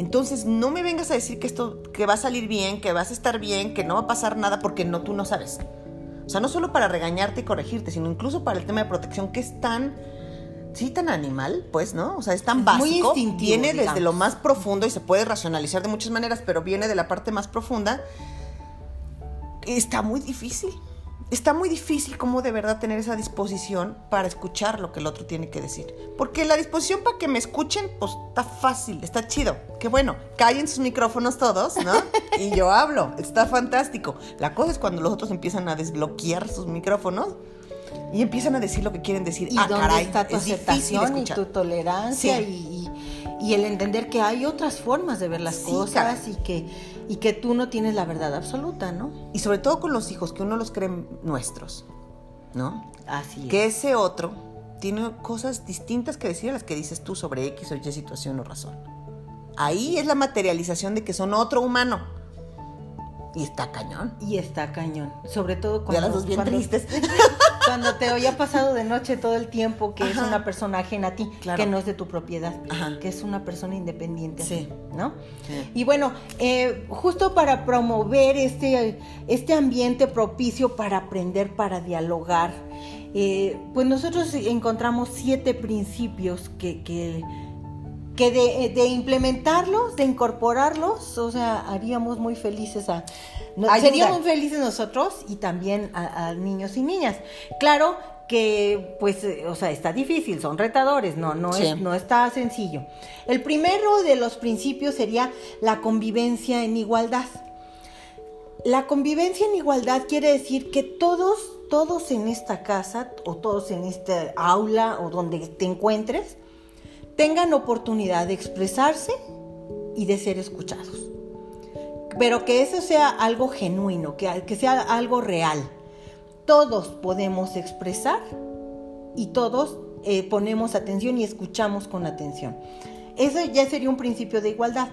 Entonces, 0.03 0.47
no 0.47 0.73
me 0.73 0.83
vengas 0.83 1.13
a 1.13 1.15
decir 1.15 1.39
que 1.39 1.47
esto 1.47 1.81
que 1.93 2.07
va 2.07 2.15
a 2.15 2.17
salir 2.17 2.49
bien, 2.49 2.81
que 2.81 2.93
vas 2.93 3.11
a 3.11 3.13
estar 3.13 3.39
bien, 3.39 3.73
que 3.73 3.85
no 3.85 3.95
va 3.95 4.01
a 4.01 4.07
pasar 4.09 4.37
nada 4.37 4.59
porque 4.59 4.85
no 4.85 5.03
tú 5.03 5.15
no 5.15 5.25
sabes. 5.25 5.61
O 6.27 6.29
sea, 6.29 6.41
no 6.41 6.49
solo 6.49 6.73
para 6.73 6.89
regañarte 6.89 7.43
y 7.43 7.45
corregirte, 7.45 7.93
sino 7.93 8.11
incluso 8.11 8.43
para 8.43 8.59
el 8.59 8.67
tema 8.67 8.83
de 8.83 8.89
protección 8.89 9.31
que 9.31 9.39
es 9.39 9.61
tan 9.61 9.95
sí 10.73 10.91
tan 10.91 11.09
animal, 11.09 11.67
pues, 11.71 11.95
¿no? 11.95 12.17
O 12.17 12.23
sea, 12.23 12.35
es 12.35 12.43
tan 12.43 12.65
básico, 12.65 13.15
viene 13.39 13.75
desde 13.75 14.01
lo 14.01 14.13
más 14.13 14.35
profundo 14.35 14.89
y 14.89 14.91
se 14.91 14.99
puede 14.99 15.25
racionalizar 15.25 15.83
de 15.83 15.89
muchas 15.89 16.11
maneras, 16.11 16.43
pero 16.45 16.63
viene 16.63 16.89
de 16.89 16.97
la 16.97 17.07
parte 17.07 17.31
más 17.31 17.47
profunda. 17.47 18.03
Está 19.65 20.03
muy 20.03 20.19
difícil 20.19 20.71
está 21.35 21.55
muy 21.55 21.69
difícil 21.71 22.19
como 22.19 22.43
de 22.43 22.53
verdad 22.53 22.79
tener 22.79 22.99
esa 22.99 23.17
disposición 23.17 23.97
para 24.11 24.29
escuchar 24.29 24.81
lo 24.81 24.93
que 24.93 25.01
el 25.01 25.07
otro 25.07 25.25
tiene 25.25 25.49
que 25.49 25.63
decir. 25.63 25.87
Porque 26.19 26.45
la 26.45 26.57
disposición 26.57 27.03
para 27.03 27.17
que 27.17 27.27
me 27.27 27.39
escuchen, 27.39 27.91
pues 27.99 28.13
está 28.29 28.45
fácil, 28.45 29.03
está 29.03 29.27
chido. 29.27 29.57
Que 29.81 29.89
bueno, 29.89 30.17
callen 30.37 30.69
sus 30.69 30.81
micrófonos 30.81 31.39
todos, 31.39 31.77
¿no? 31.77 31.93
y 32.39 32.55
yo 32.55 32.71
hablo, 32.71 33.13
está 33.19 33.47
fantástico. 33.47 34.15
La 34.39 34.55
cosa 34.55 34.73
es 34.73 34.79
cuando 34.79 35.01
los 35.01 35.13
otros 35.13 35.31
empiezan 35.31 35.69
a 35.71 35.75
desbloquear 35.75 36.49
sus 36.49 36.67
micrófonos 36.67 37.29
y 38.13 38.21
empiezan 38.21 38.55
a 38.55 38.61
decir 38.61 38.85
lo 38.85 38.93
que 38.93 39.01
quieren 39.01 39.25
decir. 39.25 39.49
¿Y 39.51 39.57
ah, 39.57 39.67
dónde 39.69 39.87
caray, 39.87 40.05
está 40.05 40.29
tu 40.29 40.37
aceptación 40.37 41.17
y 41.17 41.25
tu 41.25 41.47
tolerancia 41.47 42.43
y, 42.43 42.91
y 43.41 43.55
el 43.55 43.65
entender 43.65 44.11
que 44.11 44.21
hay 44.21 44.45
otras 44.45 44.81
formas 44.81 45.19
de 45.19 45.29
ver 45.29 45.41
las 45.41 45.57
cosas 45.57 46.29
y 46.29 46.35
que, 46.35 46.67
y 47.13 47.17
que 47.17 47.35
tú 47.35 47.53
no 47.53 47.69
tienes 47.69 47.95
la 47.95 48.07
verdad 48.07 48.35
absoluta, 48.35 48.91
¿no? 48.91 49.11
Y 49.35 49.41
sobre 49.41 49.59
todo 49.59 49.81
con 49.81 49.93
los 49.93 50.11
hijos, 50.11 50.33
que 50.33 50.43
uno 50.43 50.57
los 50.57 50.71
cree 50.71 50.89
nuestros, 51.23 51.85
¿no? 52.55 52.91
Así 53.07 53.43
es. 53.43 53.49
Que 53.51 53.67
ese 53.67 53.95
otro 53.95 54.33
tiene 54.81 55.13
cosas 55.21 55.67
distintas 55.67 56.17
que 56.17 56.29
decir 56.29 56.49
a 56.49 56.55
las 56.55 56.65
que 56.65 56.75
dices 56.75 57.05
tú 57.05 57.15
sobre 57.15 57.45
X 57.49 57.71
o 57.71 57.75
Y 57.75 57.93
situación 57.93 58.41
o 58.41 58.45
razón. 58.45 58.79
Ahí 59.59 59.99
es 59.99 60.07
la 60.07 60.15
materialización 60.15 60.95
de 60.95 61.05
que 61.05 61.13
son 61.13 61.35
otro 61.35 61.61
humano. 61.61 62.01
Y 63.35 63.43
está 63.45 63.71
cañón. 63.73 64.15
Y 64.21 64.37
está 64.39 64.73
cañón. 64.73 65.13
Sobre 65.27 65.57
todo 65.57 65.85
cuando. 65.85 65.95
Ya 65.95 66.01
las 66.01 66.13
dos 66.15 66.25
bien 66.27 66.37
cuando- 66.37 66.57
tristes. 66.57 66.87
Cuando 67.65 67.95
te 67.95 68.09
haya 68.09 68.37
pasado 68.37 68.75
de 68.75 68.83
noche 68.83 69.17
todo 69.17 69.37
el 69.37 69.47
tiempo 69.49 69.95
que 69.95 70.11
es 70.11 70.17
una 70.17 70.45
persona 70.45 70.79
ajena 70.81 71.09
a 71.09 71.15
ti, 71.15 71.31
Claro. 71.41 71.63
que 71.63 71.71
no 71.71 71.79
es 71.79 71.87
de 71.87 71.95
tu 71.95 72.09
propiedad, 72.09 72.55
Ajá. 72.69 72.99
que 73.01 73.07
es 73.09 73.23
una 73.23 73.45
persona 73.45 73.77
independiente, 73.77 74.43
Sí. 74.43 74.69
¿no? 74.93 75.13
Sí. 75.47 75.71
Y 75.73 75.85
bueno, 75.85 76.13
eh, 76.41 76.85
justo 76.91 77.35
para 77.37 77.65
promover 77.65 78.37
este, 78.37 78.99
este 79.29 79.55
ambiente 79.55 80.09
propicio 80.09 80.75
para 80.75 80.97
aprender, 80.99 81.55
para 81.55 81.81
dialogar, 81.81 82.53
eh, 83.15 83.57
pues 83.73 83.87
nosotros 83.87 84.35
encontramos 84.35 85.09
siete 85.13 85.55
principios 85.55 86.51
que, 86.59 86.83
que, 86.83 87.23
que 88.17 88.31
de, 88.31 88.69
de 88.71 88.87
implementarlos, 88.87 89.97
de 89.97 90.05
incorporarlos, 90.05 91.17
o 91.19 91.31
sea, 91.33 91.61
haríamos 91.71 92.19
muy 92.19 92.37
felices 92.37 92.89
a... 92.89 93.05
no- 93.57 93.69
seríamos 93.81 94.23
felices 94.23 94.59
nosotros 94.59 95.25
y 95.29 95.37
también 95.37 95.91
a, 95.95 96.29
a 96.29 96.35
niños 96.35 96.77
y 96.77 96.83
niñas. 96.83 97.17
Claro 97.59 97.97
que, 98.29 98.97
pues, 99.01 99.25
eh, 99.25 99.45
o 99.47 99.55
sea, 99.55 99.71
está 99.71 99.93
difícil, 99.93 100.41
son 100.41 100.59
retadores, 100.59 101.17
no, 101.17 101.35
no, 101.35 101.53
Sí. 101.53 101.65
es, 101.67 101.79
no 101.79 101.95
está 101.95 102.29
sencillo. 102.31 102.83
El 103.27 103.43
primero 103.43 104.03
de 104.03 104.17
los 104.17 104.37
principios 104.37 104.95
sería 104.95 105.33
la 105.61 105.81
convivencia 105.81 106.65
en 106.65 106.77
igualdad. 106.77 107.27
La 108.65 108.87
convivencia 108.87 109.47
en 109.47 109.57
igualdad 109.57 110.03
quiere 110.09 110.33
decir 110.33 110.71
que 110.71 110.83
todos, 110.83 111.39
todos 111.69 112.11
en 112.11 112.29
esta 112.29 112.63
casa 112.63 113.11
o 113.25 113.37
todos 113.37 113.71
en 113.71 113.85
esta 113.85 114.33
aula 114.37 114.99
o 115.01 115.11
donde 115.11 115.39
te 115.49 115.65
encuentres 115.65 116.37
tengan 117.17 117.53
oportunidad 117.53 118.27
de 118.27 118.35
expresarse 118.35 119.13
y 119.97 120.07
de 120.07 120.19
ser 120.19 120.39
escuchados. 120.39 121.09
Pero 122.19 122.45
que 122.45 122.63
eso 122.63 122.81
sea 122.81 123.09
algo 123.09 123.49
genuino, 123.49 124.17
que, 124.17 124.57
sea 124.57 124.81
algo 124.81 125.21
real. 125.21 125.59
Todos 126.45 126.89
podemos 126.89 127.57
expresar 127.57 128.21
y 129.17 129.27
todos 129.29 129.79
eh, 130.05 130.23
ponemos 130.25 130.75
atención 130.75 131.19
y 131.19 131.25
escuchamos 131.25 131.89
con 131.89 132.07
atención. 132.07 132.57
Eso 133.17 133.45
ya 133.53 133.69
sería 133.69 133.91
un 133.91 133.97
principio 133.97 134.41
de 134.41 134.51
igualdad. 134.51 134.89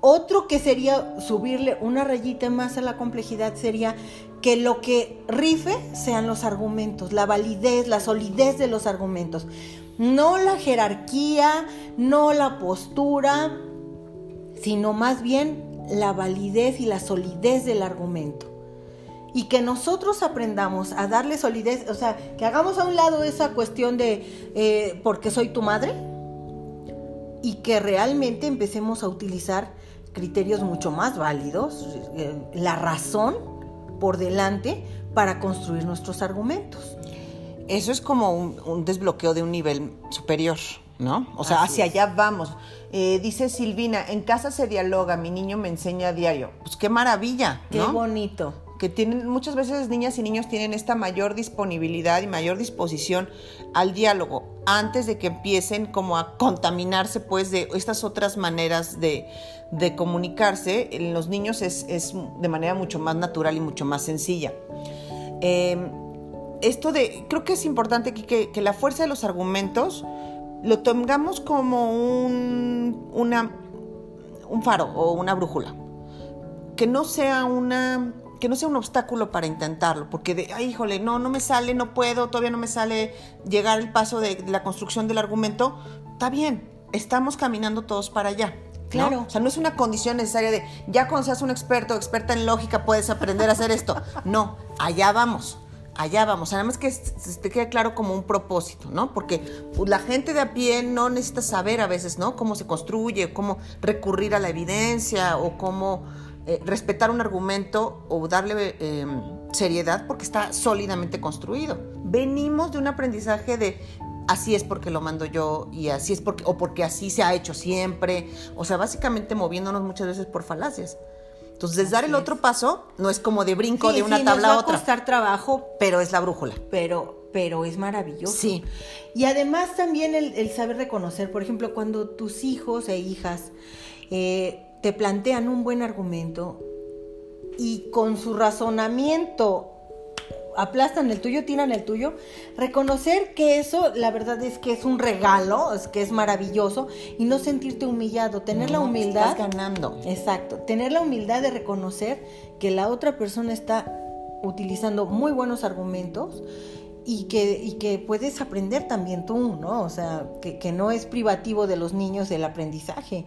Otro 0.00 0.46
que 0.46 0.58
sería 0.58 1.20
subirle 1.20 1.76
una 1.80 2.04
rayita 2.04 2.50
más 2.50 2.76
a 2.76 2.82
la 2.82 2.96
complejidad 2.96 3.54
sería 3.54 3.96
que 4.42 4.56
lo 4.56 4.80
que 4.80 5.22
rife 5.26 5.74
sean 5.94 6.26
los 6.26 6.44
argumentos, 6.44 7.12
la 7.12 7.26
validez, 7.26 7.88
la 7.88 8.00
solidez 8.00 8.58
de 8.58 8.68
los 8.68 8.86
argumentos. 8.86 9.46
No 9.98 10.38
la 10.38 10.56
jerarquía, 10.56 11.66
no 11.96 12.32
la 12.32 12.58
postura, 12.58 13.56
sino 14.60 14.92
más 14.92 15.22
bien 15.22 15.86
la 15.88 16.12
validez 16.12 16.80
y 16.80 16.86
la 16.86 17.00
solidez 17.00 17.64
del 17.64 17.82
argumento. 17.82 18.46
Y 19.34 19.44
que 19.44 19.60
nosotros 19.60 20.22
aprendamos 20.22 20.92
a 20.92 21.08
darle 21.08 21.36
solidez, 21.36 21.88
o 21.90 21.94
sea, 21.94 22.16
que 22.36 22.44
hagamos 22.44 22.78
a 22.78 22.84
un 22.84 22.96
lado 22.96 23.22
esa 23.22 23.50
cuestión 23.50 23.96
de 23.96 24.52
eh, 24.54 25.00
porque 25.04 25.30
soy 25.30 25.50
tu 25.50 25.62
madre 25.62 25.94
y 27.42 27.56
que 27.56 27.80
realmente 27.80 28.46
empecemos 28.46 29.02
a 29.02 29.08
utilizar 29.08 29.74
criterios 30.12 30.62
mucho 30.62 30.90
más 30.90 31.18
válidos, 31.18 31.86
eh, 32.16 32.34
la 32.54 32.76
razón 32.76 33.36
por 34.00 34.16
delante 34.16 34.84
para 35.14 35.38
construir 35.38 35.84
nuestros 35.84 36.22
argumentos. 36.22 36.95
Eso 37.68 37.92
es 37.92 38.00
como 38.00 38.32
un, 38.32 38.60
un 38.64 38.84
desbloqueo 38.84 39.34
de 39.34 39.42
un 39.42 39.50
nivel 39.50 39.92
superior, 40.10 40.56
¿no? 40.98 41.26
O 41.36 41.44
sea, 41.44 41.62
Así 41.62 41.82
hacia 41.82 41.86
es. 41.86 41.90
allá 41.92 42.14
vamos. 42.14 42.56
Eh, 42.92 43.18
dice 43.22 43.48
Silvina, 43.48 44.04
en 44.08 44.22
casa 44.22 44.50
se 44.50 44.66
dialoga, 44.66 45.16
mi 45.16 45.30
niño 45.30 45.56
me 45.58 45.68
enseña 45.68 46.08
a 46.08 46.12
diario. 46.12 46.50
Pues 46.62 46.76
qué 46.76 46.88
maravilla, 46.88 47.60
Qué 47.70 47.78
¿no? 47.78 47.92
bonito. 47.92 48.54
que 48.78 48.88
tienen 48.90 49.26
muchas 49.26 49.54
veces 49.54 49.88
niñas 49.88 50.18
y 50.18 50.22
niños 50.22 50.48
tienen 50.48 50.74
esta 50.74 50.94
mayor 50.94 51.34
disponibilidad 51.34 52.20
y 52.22 52.26
mayor 52.26 52.58
disposición 52.58 53.28
al 53.72 53.94
diálogo 53.94 54.44
antes 54.66 55.06
de 55.06 55.16
que 55.16 55.28
empiecen 55.28 55.86
como 55.86 56.18
a 56.18 56.36
contaminarse 56.36 57.20
pues 57.20 57.50
de 57.50 57.68
estas 57.74 58.04
otras 58.04 58.36
maneras 58.36 59.00
de, 59.00 59.26
de 59.72 59.96
comunicarse 59.96 60.90
en 60.92 61.14
los 61.14 61.28
niños 61.28 61.62
es, 61.62 61.86
es 61.88 62.12
de 62.40 62.48
manera 62.48 62.74
mucho 62.74 62.98
más 62.98 63.16
natural 63.16 63.56
y 63.56 63.60
mucho 63.60 63.84
más 63.86 64.02
sencilla 64.02 64.52
Eh, 65.40 65.76
esto 66.62 66.92
de 66.92 67.26
creo 67.28 67.44
que 67.44 67.54
es 67.54 67.64
importante 67.64 68.10
aquí 68.10 68.22
que, 68.22 68.50
que 68.50 68.60
la 68.60 68.72
fuerza 68.72 69.02
de 69.02 69.08
los 69.08 69.24
argumentos 69.24 70.04
lo 70.62 70.80
tengamos 70.80 71.40
como 71.40 71.92
un, 71.92 73.10
una, 73.12 73.50
un 74.48 74.62
faro 74.62 74.86
o 74.94 75.12
una 75.12 75.34
brújula 75.34 75.74
que 76.76 76.86
no 76.86 77.04
sea 77.04 77.44
una 77.44 78.12
que 78.40 78.48
no 78.48 78.56
sea 78.56 78.68
un 78.68 78.76
obstáculo 78.76 79.30
para 79.32 79.46
intentarlo, 79.46 80.10
porque 80.10 80.34
de, 80.34 80.52
ay, 80.52 80.66
híjole, 80.66 81.00
no, 81.00 81.18
no 81.18 81.30
me 81.30 81.40
sale, 81.40 81.72
no 81.72 81.94
puedo, 81.94 82.28
todavía 82.28 82.50
no 82.50 82.58
me 82.58 82.66
sale 82.66 83.14
llegar 83.48 83.80
el 83.80 83.90
paso 83.90 84.20
de 84.20 84.44
la 84.46 84.62
construcción 84.62 85.08
del 85.08 85.16
argumento, 85.16 85.78
está 86.12 86.28
bien, 86.28 86.68
estamos 86.92 87.38
caminando 87.38 87.86
todos 87.86 88.10
para 88.10 88.28
allá. 88.28 88.54
¿no? 88.74 88.88
Claro. 88.90 89.24
O 89.26 89.30
sea, 89.30 89.40
no 89.40 89.48
es 89.48 89.56
una 89.56 89.74
condición 89.74 90.18
necesaria 90.18 90.50
de 90.50 90.62
ya 90.86 91.08
cuando 91.08 91.24
seas 91.24 91.42
un 91.42 91.50
experto 91.50 91.94
o 91.94 91.96
experta 91.96 92.34
en 92.34 92.46
lógica 92.46 92.84
puedes 92.84 93.10
aprender 93.10 93.48
a 93.48 93.52
hacer 93.52 93.70
esto. 93.70 94.00
No, 94.24 94.58
allá 94.78 95.12
vamos. 95.12 95.58
Allá 95.98 96.24
vamos, 96.24 96.52
nada 96.52 96.64
más 96.64 96.76
que 96.76 96.90
te 96.90 97.50
quede 97.50 97.68
claro 97.68 97.94
como 97.94 98.12
un 98.12 98.24
propósito, 98.24 98.90
¿no? 98.90 99.14
Porque 99.14 99.38
pues, 99.74 99.88
la 99.88 99.98
gente 99.98 100.34
de 100.34 100.40
a 100.40 100.52
pie 100.52 100.82
no 100.82 101.08
necesita 101.08 101.42
saber 101.42 101.80
a 101.80 101.86
veces, 101.86 102.18
¿no? 102.18 102.36
Cómo 102.36 102.54
se 102.54 102.66
construye, 102.66 103.32
cómo 103.32 103.58
recurrir 103.80 104.34
a 104.34 104.38
la 104.38 104.50
evidencia 104.50 105.38
o 105.38 105.56
cómo 105.56 106.04
eh, 106.46 106.60
respetar 106.64 107.10
un 107.10 107.20
argumento 107.20 108.04
o 108.08 108.28
darle 108.28 108.76
eh, 108.78 109.06
seriedad 109.52 110.06
porque 110.06 110.24
está 110.24 110.52
sólidamente 110.52 111.20
construido. 111.20 111.78
Venimos 112.04 112.72
de 112.72 112.78
un 112.78 112.86
aprendizaje 112.86 113.56
de 113.56 113.80
así 114.28 114.54
es 114.54 114.64
porque 114.64 114.90
lo 114.90 115.00
mando 115.00 115.24
yo 115.24 115.68
y 115.72 115.88
así 115.88 116.12
es 116.12 116.20
porque 116.20 116.44
o 116.46 116.56
porque 116.56 116.84
así 116.84 117.10
se 117.10 117.22
ha 117.22 117.34
hecho 117.34 117.54
siempre, 117.54 118.30
o 118.54 118.64
sea, 118.64 118.76
básicamente 118.76 119.34
moviéndonos 119.34 119.82
muchas 119.82 120.06
veces 120.06 120.26
por 120.26 120.42
falacias. 120.42 120.98
Entonces, 121.56 121.90
dar 121.90 122.04
el 122.04 122.14
Así 122.14 122.20
otro 122.22 122.36
paso 122.36 122.84
no 122.98 123.08
es 123.08 123.18
como 123.18 123.46
de 123.46 123.54
brinco 123.54 123.88
Sí, 123.88 123.96
de 123.96 124.02
una 124.02 124.18
sí, 124.18 124.24
tabla 124.24 124.48
nos 124.48 124.56
va 124.56 124.60
a 124.60 124.62
otra, 124.62 124.74
costar 124.76 125.04
trabajo, 125.06 125.68
pero 125.80 126.02
es 126.02 126.12
la 126.12 126.20
brújula. 126.20 126.54
pero, 126.70 127.30
pero 127.32 127.64
es 127.64 127.78
maravilloso. 127.78 128.36
Sí. 128.36 128.62
Y 129.14 129.24
además 129.24 129.74
también 129.74 130.14
el, 130.14 130.34
el 130.34 130.50
saber 130.50 130.76
reconocer, 130.76 131.32
por 131.32 131.42
ejemplo, 131.42 131.72
cuando 131.72 132.10
tus 132.10 132.44
hijos 132.44 132.90
e 132.90 132.98
hijas 132.98 133.52
eh, 134.10 134.66
te 134.82 134.92
plantean 134.92 135.48
un 135.48 135.64
buen 135.64 135.80
argumento 135.82 136.60
y 137.58 137.88
con 137.90 138.18
su 138.18 138.34
razonamiento 138.34 139.72
aplastan 140.56 141.10
el 141.10 141.20
tuyo, 141.20 141.44
tiran 141.44 141.72
el 141.72 141.84
tuyo, 141.84 142.14
reconocer 142.56 143.34
que 143.34 143.58
eso, 143.58 143.92
la 143.94 144.10
verdad 144.10 144.42
es 144.42 144.58
que 144.58 144.72
es 144.72 144.84
un 144.84 144.98
regalo, 144.98 145.72
es 145.72 145.88
que 145.88 146.02
es 146.02 146.12
maravilloso 146.12 146.88
y 147.18 147.24
no 147.24 147.38
sentirte 147.38 147.86
humillado, 147.86 148.42
tener 148.42 148.70
la 148.70 148.80
humildad. 148.80 149.30
Estás 149.30 149.50
ganando. 149.50 150.00
Exacto, 150.04 150.56
tener 150.58 150.92
la 150.92 151.00
humildad 151.00 151.42
de 151.42 151.50
reconocer 151.50 152.24
que 152.58 152.70
la 152.70 152.88
otra 152.88 153.16
persona 153.18 153.52
está 153.52 153.92
utilizando 154.42 155.06
muy 155.06 155.32
buenos 155.32 155.64
argumentos 155.64 156.42
y 157.04 157.24
que, 157.24 157.62
y 157.62 157.74
que 157.74 157.98
puedes 157.98 158.40
aprender 158.40 158.88
también 158.88 159.26
tú, 159.26 159.56
¿no? 159.60 159.82
O 159.82 159.88
sea, 159.88 160.26
que, 160.42 160.58
que 160.58 160.72
no 160.72 160.90
es 160.90 161.06
privativo 161.06 161.66
de 161.66 161.76
los 161.76 161.92
niños 161.92 162.30
el 162.32 162.42
aprendizaje. 162.42 163.26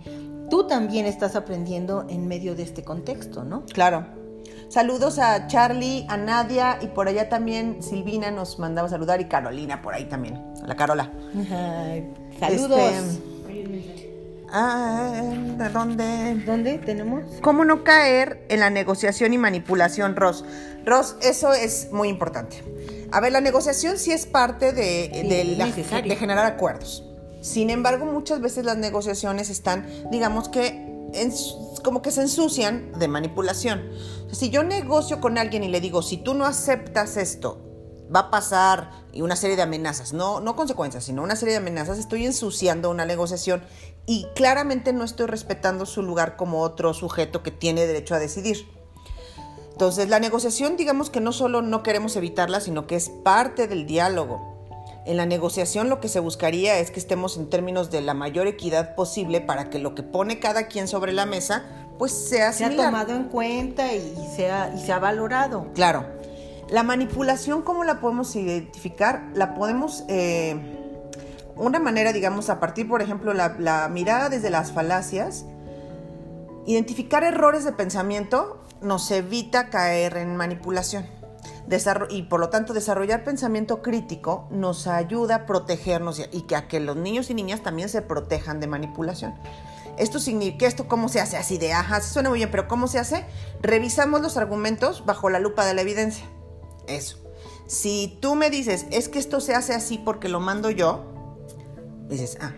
Tú 0.49 0.67
también 0.67 1.05
estás 1.05 1.35
aprendiendo 1.35 2.05
en 2.09 2.27
medio 2.27 2.55
de 2.55 2.63
este 2.63 2.83
contexto, 2.83 3.45
¿no? 3.45 3.65
Claro. 3.67 4.18
Saludos 4.69 5.17
a 5.17 5.47
Charlie, 5.47 6.05
a 6.09 6.17
Nadia 6.17 6.77
y 6.81 6.87
por 6.87 7.07
allá 7.07 7.27
también 7.27 7.81
Silvina 7.81 8.29
nos 8.29 8.59
mandaba 8.59 8.87
a 8.87 8.91
saludar 8.91 9.19
y 9.19 9.25
Carolina 9.25 9.81
por 9.81 9.95
ahí 9.95 10.05
también, 10.05 10.35
a 10.63 10.67
la 10.67 10.75
Carola. 10.75 11.11
Ay, 11.51 12.13
saludos. 12.39 12.79
Este, 13.49 14.45
ah, 14.51 15.21
¿de 15.57 15.69
dónde? 15.69 16.35
¿Dónde 16.45 16.77
tenemos? 16.77 17.23
¿Cómo 17.41 17.65
no 17.65 17.83
caer 17.83 18.45
en 18.49 18.59
la 18.59 18.69
negociación 18.69 19.33
y 19.33 19.39
manipulación, 19.39 20.15
Ross? 20.15 20.45
Ross, 20.85 21.15
eso 21.23 21.51
es 21.53 21.91
muy 21.91 22.07
importante. 22.09 22.63
A 23.11 23.19
ver, 23.21 23.31
la 23.31 23.41
negociación 23.41 23.97
sí 23.97 24.11
es 24.11 24.27
parte 24.27 24.71
de, 24.71 25.09
Sí, 25.11 25.27
de 25.27 25.41
es 25.53 25.57
la- 25.57 25.65
necesario. 25.65 26.09
de 26.09 26.15
generar 26.15 26.45
acuerdos. 26.45 27.03
Sin 27.41 27.71
embargo, 27.71 28.05
muchas 28.05 28.39
veces 28.39 28.65
las 28.65 28.77
negociaciones 28.77 29.49
están, 29.49 29.87
digamos 30.11 30.47
que, 30.49 30.67
en- 31.13 31.31
como 31.79 32.01
que 32.01 32.11
se 32.11 32.21
ensucian 32.21 32.91
de 32.97 33.07
manipulación. 33.07 33.89
Si 34.31 34.49
yo 34.49 34.63
negocio 34.63 35.19
con 35.19 35.37
alguien 35.37 35.63
y 35.63 35.67
le 35.67 35.81
digo, 35.81 36.01
si 36.01 36.17
tú 36.17 36.33
no 36.33 36.45
aceptas 36.45 37.17
esto, 37.17 37.65
va 38.13 38.21
a 38.21 38.31
pasar 38.31 38.91
y 39.11 39.21
una 39.21 39.35
serie 39.35 39.55
de 39.55 39.61
amenazas, 39.61 40.13
no, 40.13 40.39
no 40.39 40.55
consecuencias, 40.55 41.03
sino 41.03 41.23
una 41.23 41.35
serie 41.35 41.53
de 41.53 41.59
amenazas, 41.59 41.97
estoy 41.97 42.25
ensuciando 42.25 42.89
una 42.89 43.05
negociación 43.05 43.63
y 44.05 44.27
claramente 44.35 44.93
no 44.93 45.03
estoy 45.03 45.27
respetando 45.27 45.85
su 45.85 46.01
lugar 46.01 46.35
como 46.35 46.61
otro 46.61 46.93
sujeto 46.93 47.43
que 47.43 47.51
tiene 47.51 47.85
derecho 47.85 48.15
a 48.15 48.19
decidir. 48.19 48.67
Entonces, 49.71 50.09
la 50.09 50.19
negociación, 50.19 50.75
digamos 50.75 51.09
que 51.09 51.21
no 51.21 51.31
solo 51.31 51.61
no 51.61 51.83
queremos 51.83 52.15
evitarla, 52.15 52.59
sino 52.59 52.85
que 52.85 52.95
es 52.95 53.09
parte 53.09 53.67
del 53.67 53.85
diálogo. 53.85 54.48
En 55.09 55.17
la 55.17 55.25
negociación 55.25 55.89
lo 55.89 55.99
que 55.99 56.07
se 56.07 56.19
buscaría 56.19 56.77
es 56.77 56.91
que 56.91 56.99
estemos 56.99 57.35
en 57.37 57.49
términos 57.49 57.89
de 57.89 57.99
la 57.99 58.13
mayor 58.13 58.45
equidad 58.45 58.93
posible 58.93 59.41
para 59.41 59.71
que 59.71 59.79
lo 59.79 59.95
que 59.95 60.03
pone 60.03 60.37
cada 60.37 60.67
quien 60.67 60.87
sobre 60.87 61.13
la 61.13 61.25
mesa 61.25 61.63
pues 61.97 62.11
sea 62.11 62.53
Se 62.53 62.63
ha 62.63 62.75
tomado 62.75 63.15
en 63.15 63.23
cuenta 63.23 63.91
y 63.91 64.15
sea, 64.35 64.71
y 64.75 64.79
se 64.79 64.93
ha 64.93 64.99
valorado. 64.99 65.65
Claro. 65.73 66.05
La 66.69 66.83
manipulación, 66.83 67.63
¿cómo 67.63 67.83
la 67.85 67.99
podemos 67.99 68.35
identificar? 68.35 69.31
La 69.33 69.55
podemos... 69.55 70.03
Eh, 70.09 70.75
una 71.55 71.79
manera, 71.79 72.13
digamos, 72.13 72.51
a 72.51 72.59
partir, 72.59 72.87
por 72.87 73.01
ejemplo, 73.01 73.33
la, 73.33 73.55
la 73.57 73.89
mirada 73.89 74.29
desde 74.29 74.51
las 74.51 74.71
falacias, 74.71 75.43
identificar 76.67 77.23
errores 77.23 77.65
de 77.65 77.71
pensamiento 77.71 78.63
nos 78.79 79.09
evita 79.09 79.71
caer 79.71 80.17
en 80.17 80.35
manipulación 80.35 81.18
y 82.09 82.23
por 82.23 82.39
lo 82.39 82.49
tanto 82.49 82.73
desarrollar 82.73 83.23
pensamiento 83.23 83.81
crítico 83.81 84.47
nos 84.49 84.87
ayuda 84.87 85.35
a 85.35 85.45
protegernos 85.45 86.19
y 86.31 86.41
que 86.43 86.55
a 86.55 86.67
que 86.67 86.79
los 86.79 86.95
niños 86.95 87.29
y 87.29 87.35
niñas 87.35 87.61
también 87.61 87.89
se 87.89 88.01
protejan 88.01 88.59
de 88.59 88.67
manipulación. 88.67 89.35
Esto 89.97 90.19
significa, 90.19 90.65
¿esto 90.65 90.87
cómo 90.87 91.09
se 91.09 91.19
hace? 91.19 91.37
Así 91.37 91.57
de, 91.57 91.73
ajá, 91.73 92.01
suena 92.01 92.29
muy 92.29 92.39
bien, 92.39 92.49
pero 92.51 92.67
¿cómo 92.67 92.87
se 92.87 92.99
hace? 92.99 93.25
Revisamos 93.61 94.21
los 94.21 94.37
argumentos 94.37 95.05
bajo 95.05 95.29
la 95.29 95.39
lupa 95.39 95.65
de 95.65 95.73
la 95.73 95.81
evidencia. 95.81 96.25
Eso. 96.87 97.17
Si 97.67 98.17
tú 98.21 98.33
me 98.35 98.49
dices, 98.49 98.87
es 98.91 99.09
que 99.09 99.19
esto 99.19 99.39
se 99.41 99.53
hace 99.53 99.73
así 99.73 99.97
porque 99.97 100.29
lo 100.29 100.39
mando 100.39 100.71
yo, 100.71 101.05
dices, 102.07 102.37
ah, 102.41 102.53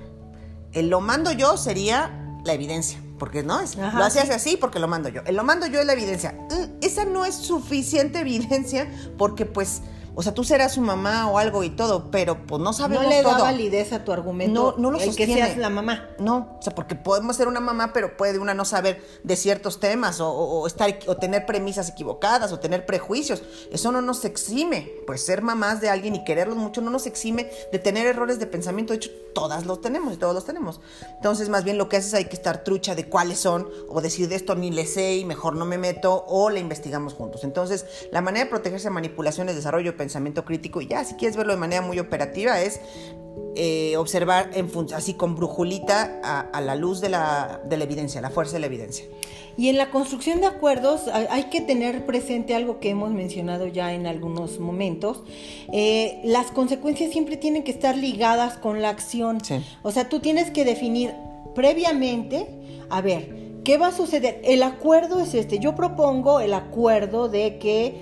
el 0.71 0.89
lo 0.89 1.01
mando 1.01 1.31
yo 1.31 1.57
sería 1.57 2.39
la 2.45 2.53
evidencia 2.53 2.99
porque 3.21 3.43
no 3.43 3.59
es. 3.59 3.75
lo 3.75 4.03
hace 4.03 4.19
así 4.19 4.57
porque 4.57 4.79
lo 4.79 4.87
mando 4.87 5.07
yo. 5.07 5.21
El 5.27 5.35
lo 5.35 5.43
mando 5.43 5.67
yo 5.67 5.79
es 5.79 5.85
la 5.85 5.93
evidencia. 5.93 6.33
Esa 6.81 7.05
no 7.05 7.23
es 7.23 7.35
suficiente 7.35 8.21
evidencia 8.21 8.91
porque 9.15 9.45
pues 9.45 9.83
o 10.13 10.23
sea, 10.23 10.33
tú 10.33 10.43
serás 10.43 10.73
su 10.73 10.81
mamá 10.81 11.29
o 11.29 11.37
algo 11.37 11.63
y 11.63 11.69
todo, 11.69 12.11
pero 12.11 12.45
pues 12.45 12.61
no 12.61 12.73
sabemos 12.73 13.03
No 13.03 13.09
le 13.09 13.23
da 13.23 13.37
validez 13.37 13.93
a 13.93 14.03
tu 14.03 14.11
argumento. 14.11 14.75
No, 14.77 14.81
no 14.81 14.91
lo 14.91 14.99
el 14.99 15.15
que 15.15 15.25
seas 15.25 15.57
la 15.57 15.69
mamá. 15.69 16.09
No, 16.19 16.57
o 16.59 16.61
sea, 16.61 16.75
porque 16.75 16.95
podemos 16.95 17.37
ser 17.37 17.47
una 17.47 17.61
mamá, 17.61 17.93
pero 17.93 18.17
puede 18.17 18.37
una 18.37 18.53
no 18.53 18.65
saber 18.65 19.01
de 19.23 19.35
ciertos 19.37 19.79
temas 19.79 20.19
o, 20.19 20.67
estar 20.67 20.93
o 21.07 21.15
tener 21.15 21.45
premisas 21.45 21.89
equivocadas 21.89 22.51
o 22.51 22.59
tener 22.59 22.85
prejuicios. 22.85 23.41
Eso 23.71 23.91
no 23.91 24.01
nos 24.01 24.25
exime, 24.25 24.91
pues 25.07 25.25
ser 25.25 25.41
mamás 25.41 25.79
de 25.79 25.89
alguien 25.89 26.15
y 26.15 26.23
quererlos 26.25 26.57
mucho 26.57 26.81
no 26.81 26.91
nos 26.91 27.05
exime 27.05 27.49
de 27.71 27.79
tener 27.79 28.05
errores 28.05 28.37
de 28.37 28.47
pensamiento. 28.47 28.91
De 28.91 28.97
hecho, 28.97 29.11
todas 29.33 29.65
los 29.65 29.79
tenemos 29.79 30.13
y 30.13 30.17
todos 30.17 30.35
los 30.35 30.43
tenemos. 30.45 30.81
Entonces, 31.15 31.47
más 31.47 31.63
bien 31.63 31.77
lo 31.77 31.87
que 31.87 31.97
haces 31.97 32.13
hay 32.13 32.25
que 32.25 32.35
estar 32.35 32.65
trucha 32.65 32.95
de 32.95 33.07
cuáles 33.07 33.39
son 33.39 33.69
o 33.87 34.01
decir 34.01 34.27
de 34.27 34.35
esto 34.35 34.55
ni 34.55 34.71
le 34.71 34.85
sé 34.85 35.15
y 35.15 35.25
mejor 35.25 35.55
no 35.55 35.63
me 35.63 35.77
meto 35.77 36.25
o 36.27 36.49
le 36.49 36.59
investigamos 36.59 37.13
juntos. 37.13 37.45
Entonces, 37.45 37.85
la 38.11 38.21
manera 38.21 38.45
de 38.45 38.49
protegerse 38.49 38.89
de 38.89 38.93
manipulaciones, 38.93 39.55
desarrollo 39.55 39.95
pensamiento 40.01 40.43
crítico 40.43 40.81
y 40.81 40.87
ya, 40.87 41.03
si 41.03 41.13
quieres 41.13 41.37
verlo 41.37 41.53
de 41.53 41.59
manera 41.59 41.83
muy 41.83 41.99
operativa, 41.99 42.59
es 42.59 42.81
eh, 43.55 43.95
observar 43.97 44.49
en 44.53 44.69
así 44.95 45.13
con 45.13 45.35
brujulita 45.35 46.49
a, 46.51 46.61
la 46.61 46.75
luz 46.75 47.01
de 47.01 47.09
la, 47.09 47.61
de 47.65 47.77
la, 47.77 47.83
evidencia, 47.83 48.19
la 48.19 48.31
fuerza 48.31 48.53
de 48.53 48.61
la 48.61 48.65
evidencia. 48.65 49.05
Y 49.57 49.67
en 49.67 49.77
la 49.77 49.91
construcción 49.91 50.39
de 50.41 50.47
acuerdos 50.47 51.07
hay 51.07 51.43
que 51.45 51.61
tener 51.61 52.05
presente 52.05 52.55
algo 52.55 52.79
que 52.79 52.89
hemos 52.89 53.11
mencionado 53.11 53.67
ya 53.67 53.93
en 53.93 54.07
algunos 54.07 54.59
momentos. 54.59 55.23
Eh, 55.71 56.21
las 56.23 56.51
consecuencias 56.51 57.11
siempre 57.11 57.37
tienen 57.37 57.63
que 57.63 57.71
estar 57.71 57.95
ligadas 57.97 58.57
con 58.57 58.81
la 58.81 58.89
acción. 58.89 59.39
O 59.83 59.91
sea, 59.91 60.09
tú 60.09 60.19
tienes 60.19 60.49
que 60.49 60.63
definir 60.65 61.13
previamente, 61.53 62.47
a 62.89 63.01
ver, 63.01 63.35
¿qué 63.63 63.77
va 63.77 63.87
a 63.87 63.91
suceder? 63.91 64.41
El 64.43 64.63
acuerdo 64.63 65.19
es 65.19 65.33
este. 65.33 65.59
Yo 65.59 65.75
propongo 65.75 66.39
el 66.39 66.53
acuerdo 66.53 67.27
de 67.27 67.59
que 67.59 67.99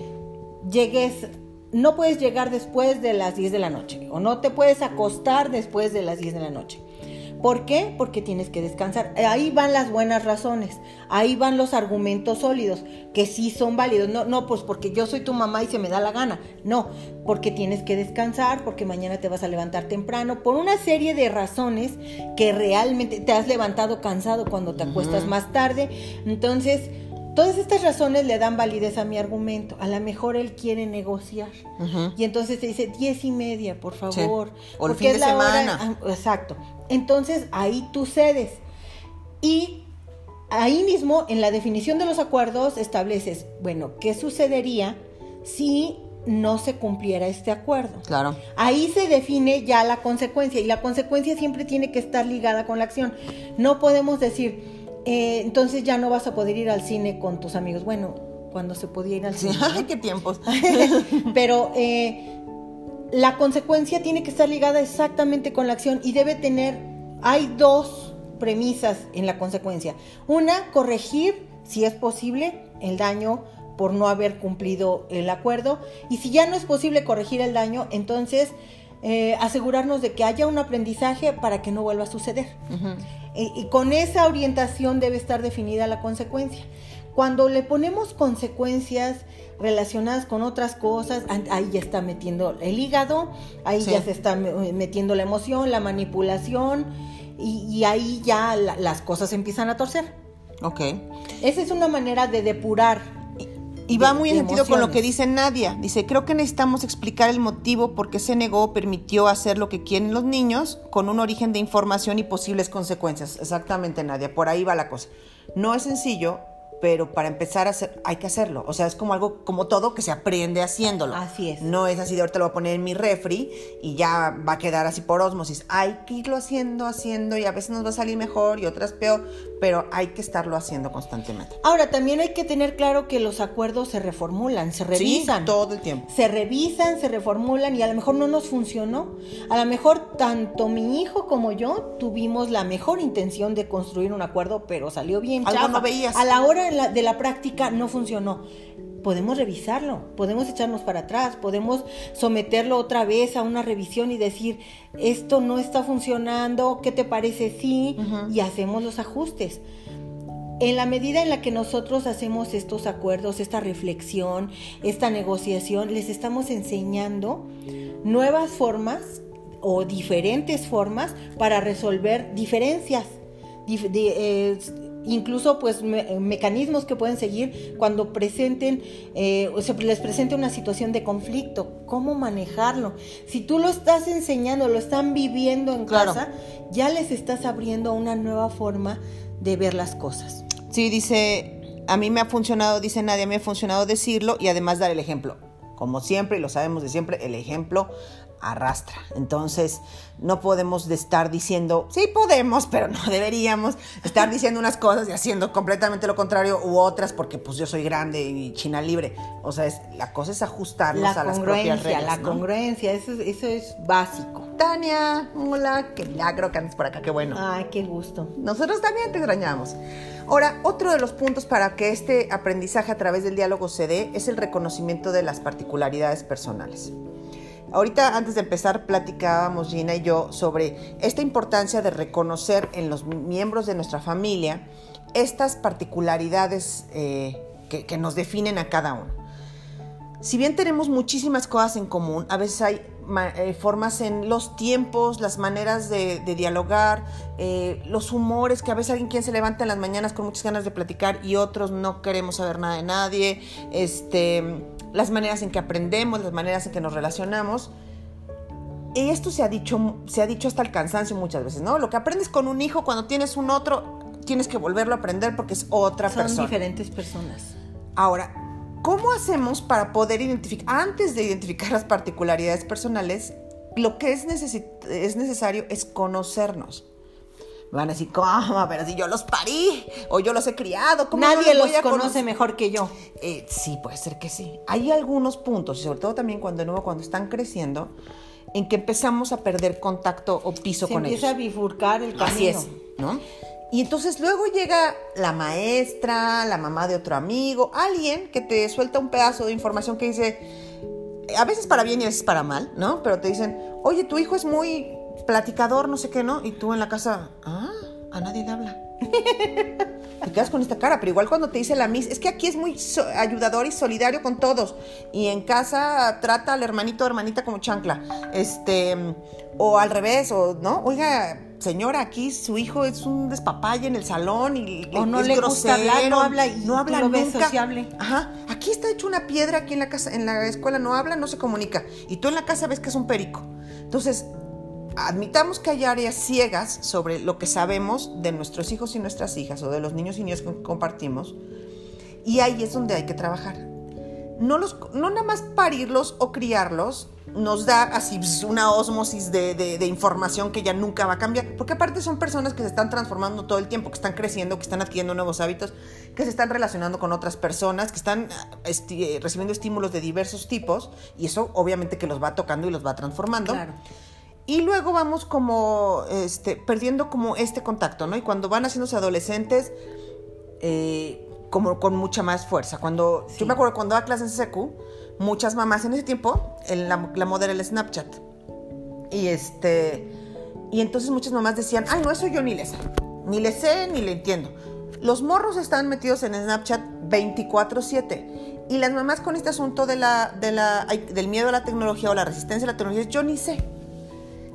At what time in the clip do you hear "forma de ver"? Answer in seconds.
188.49-189.73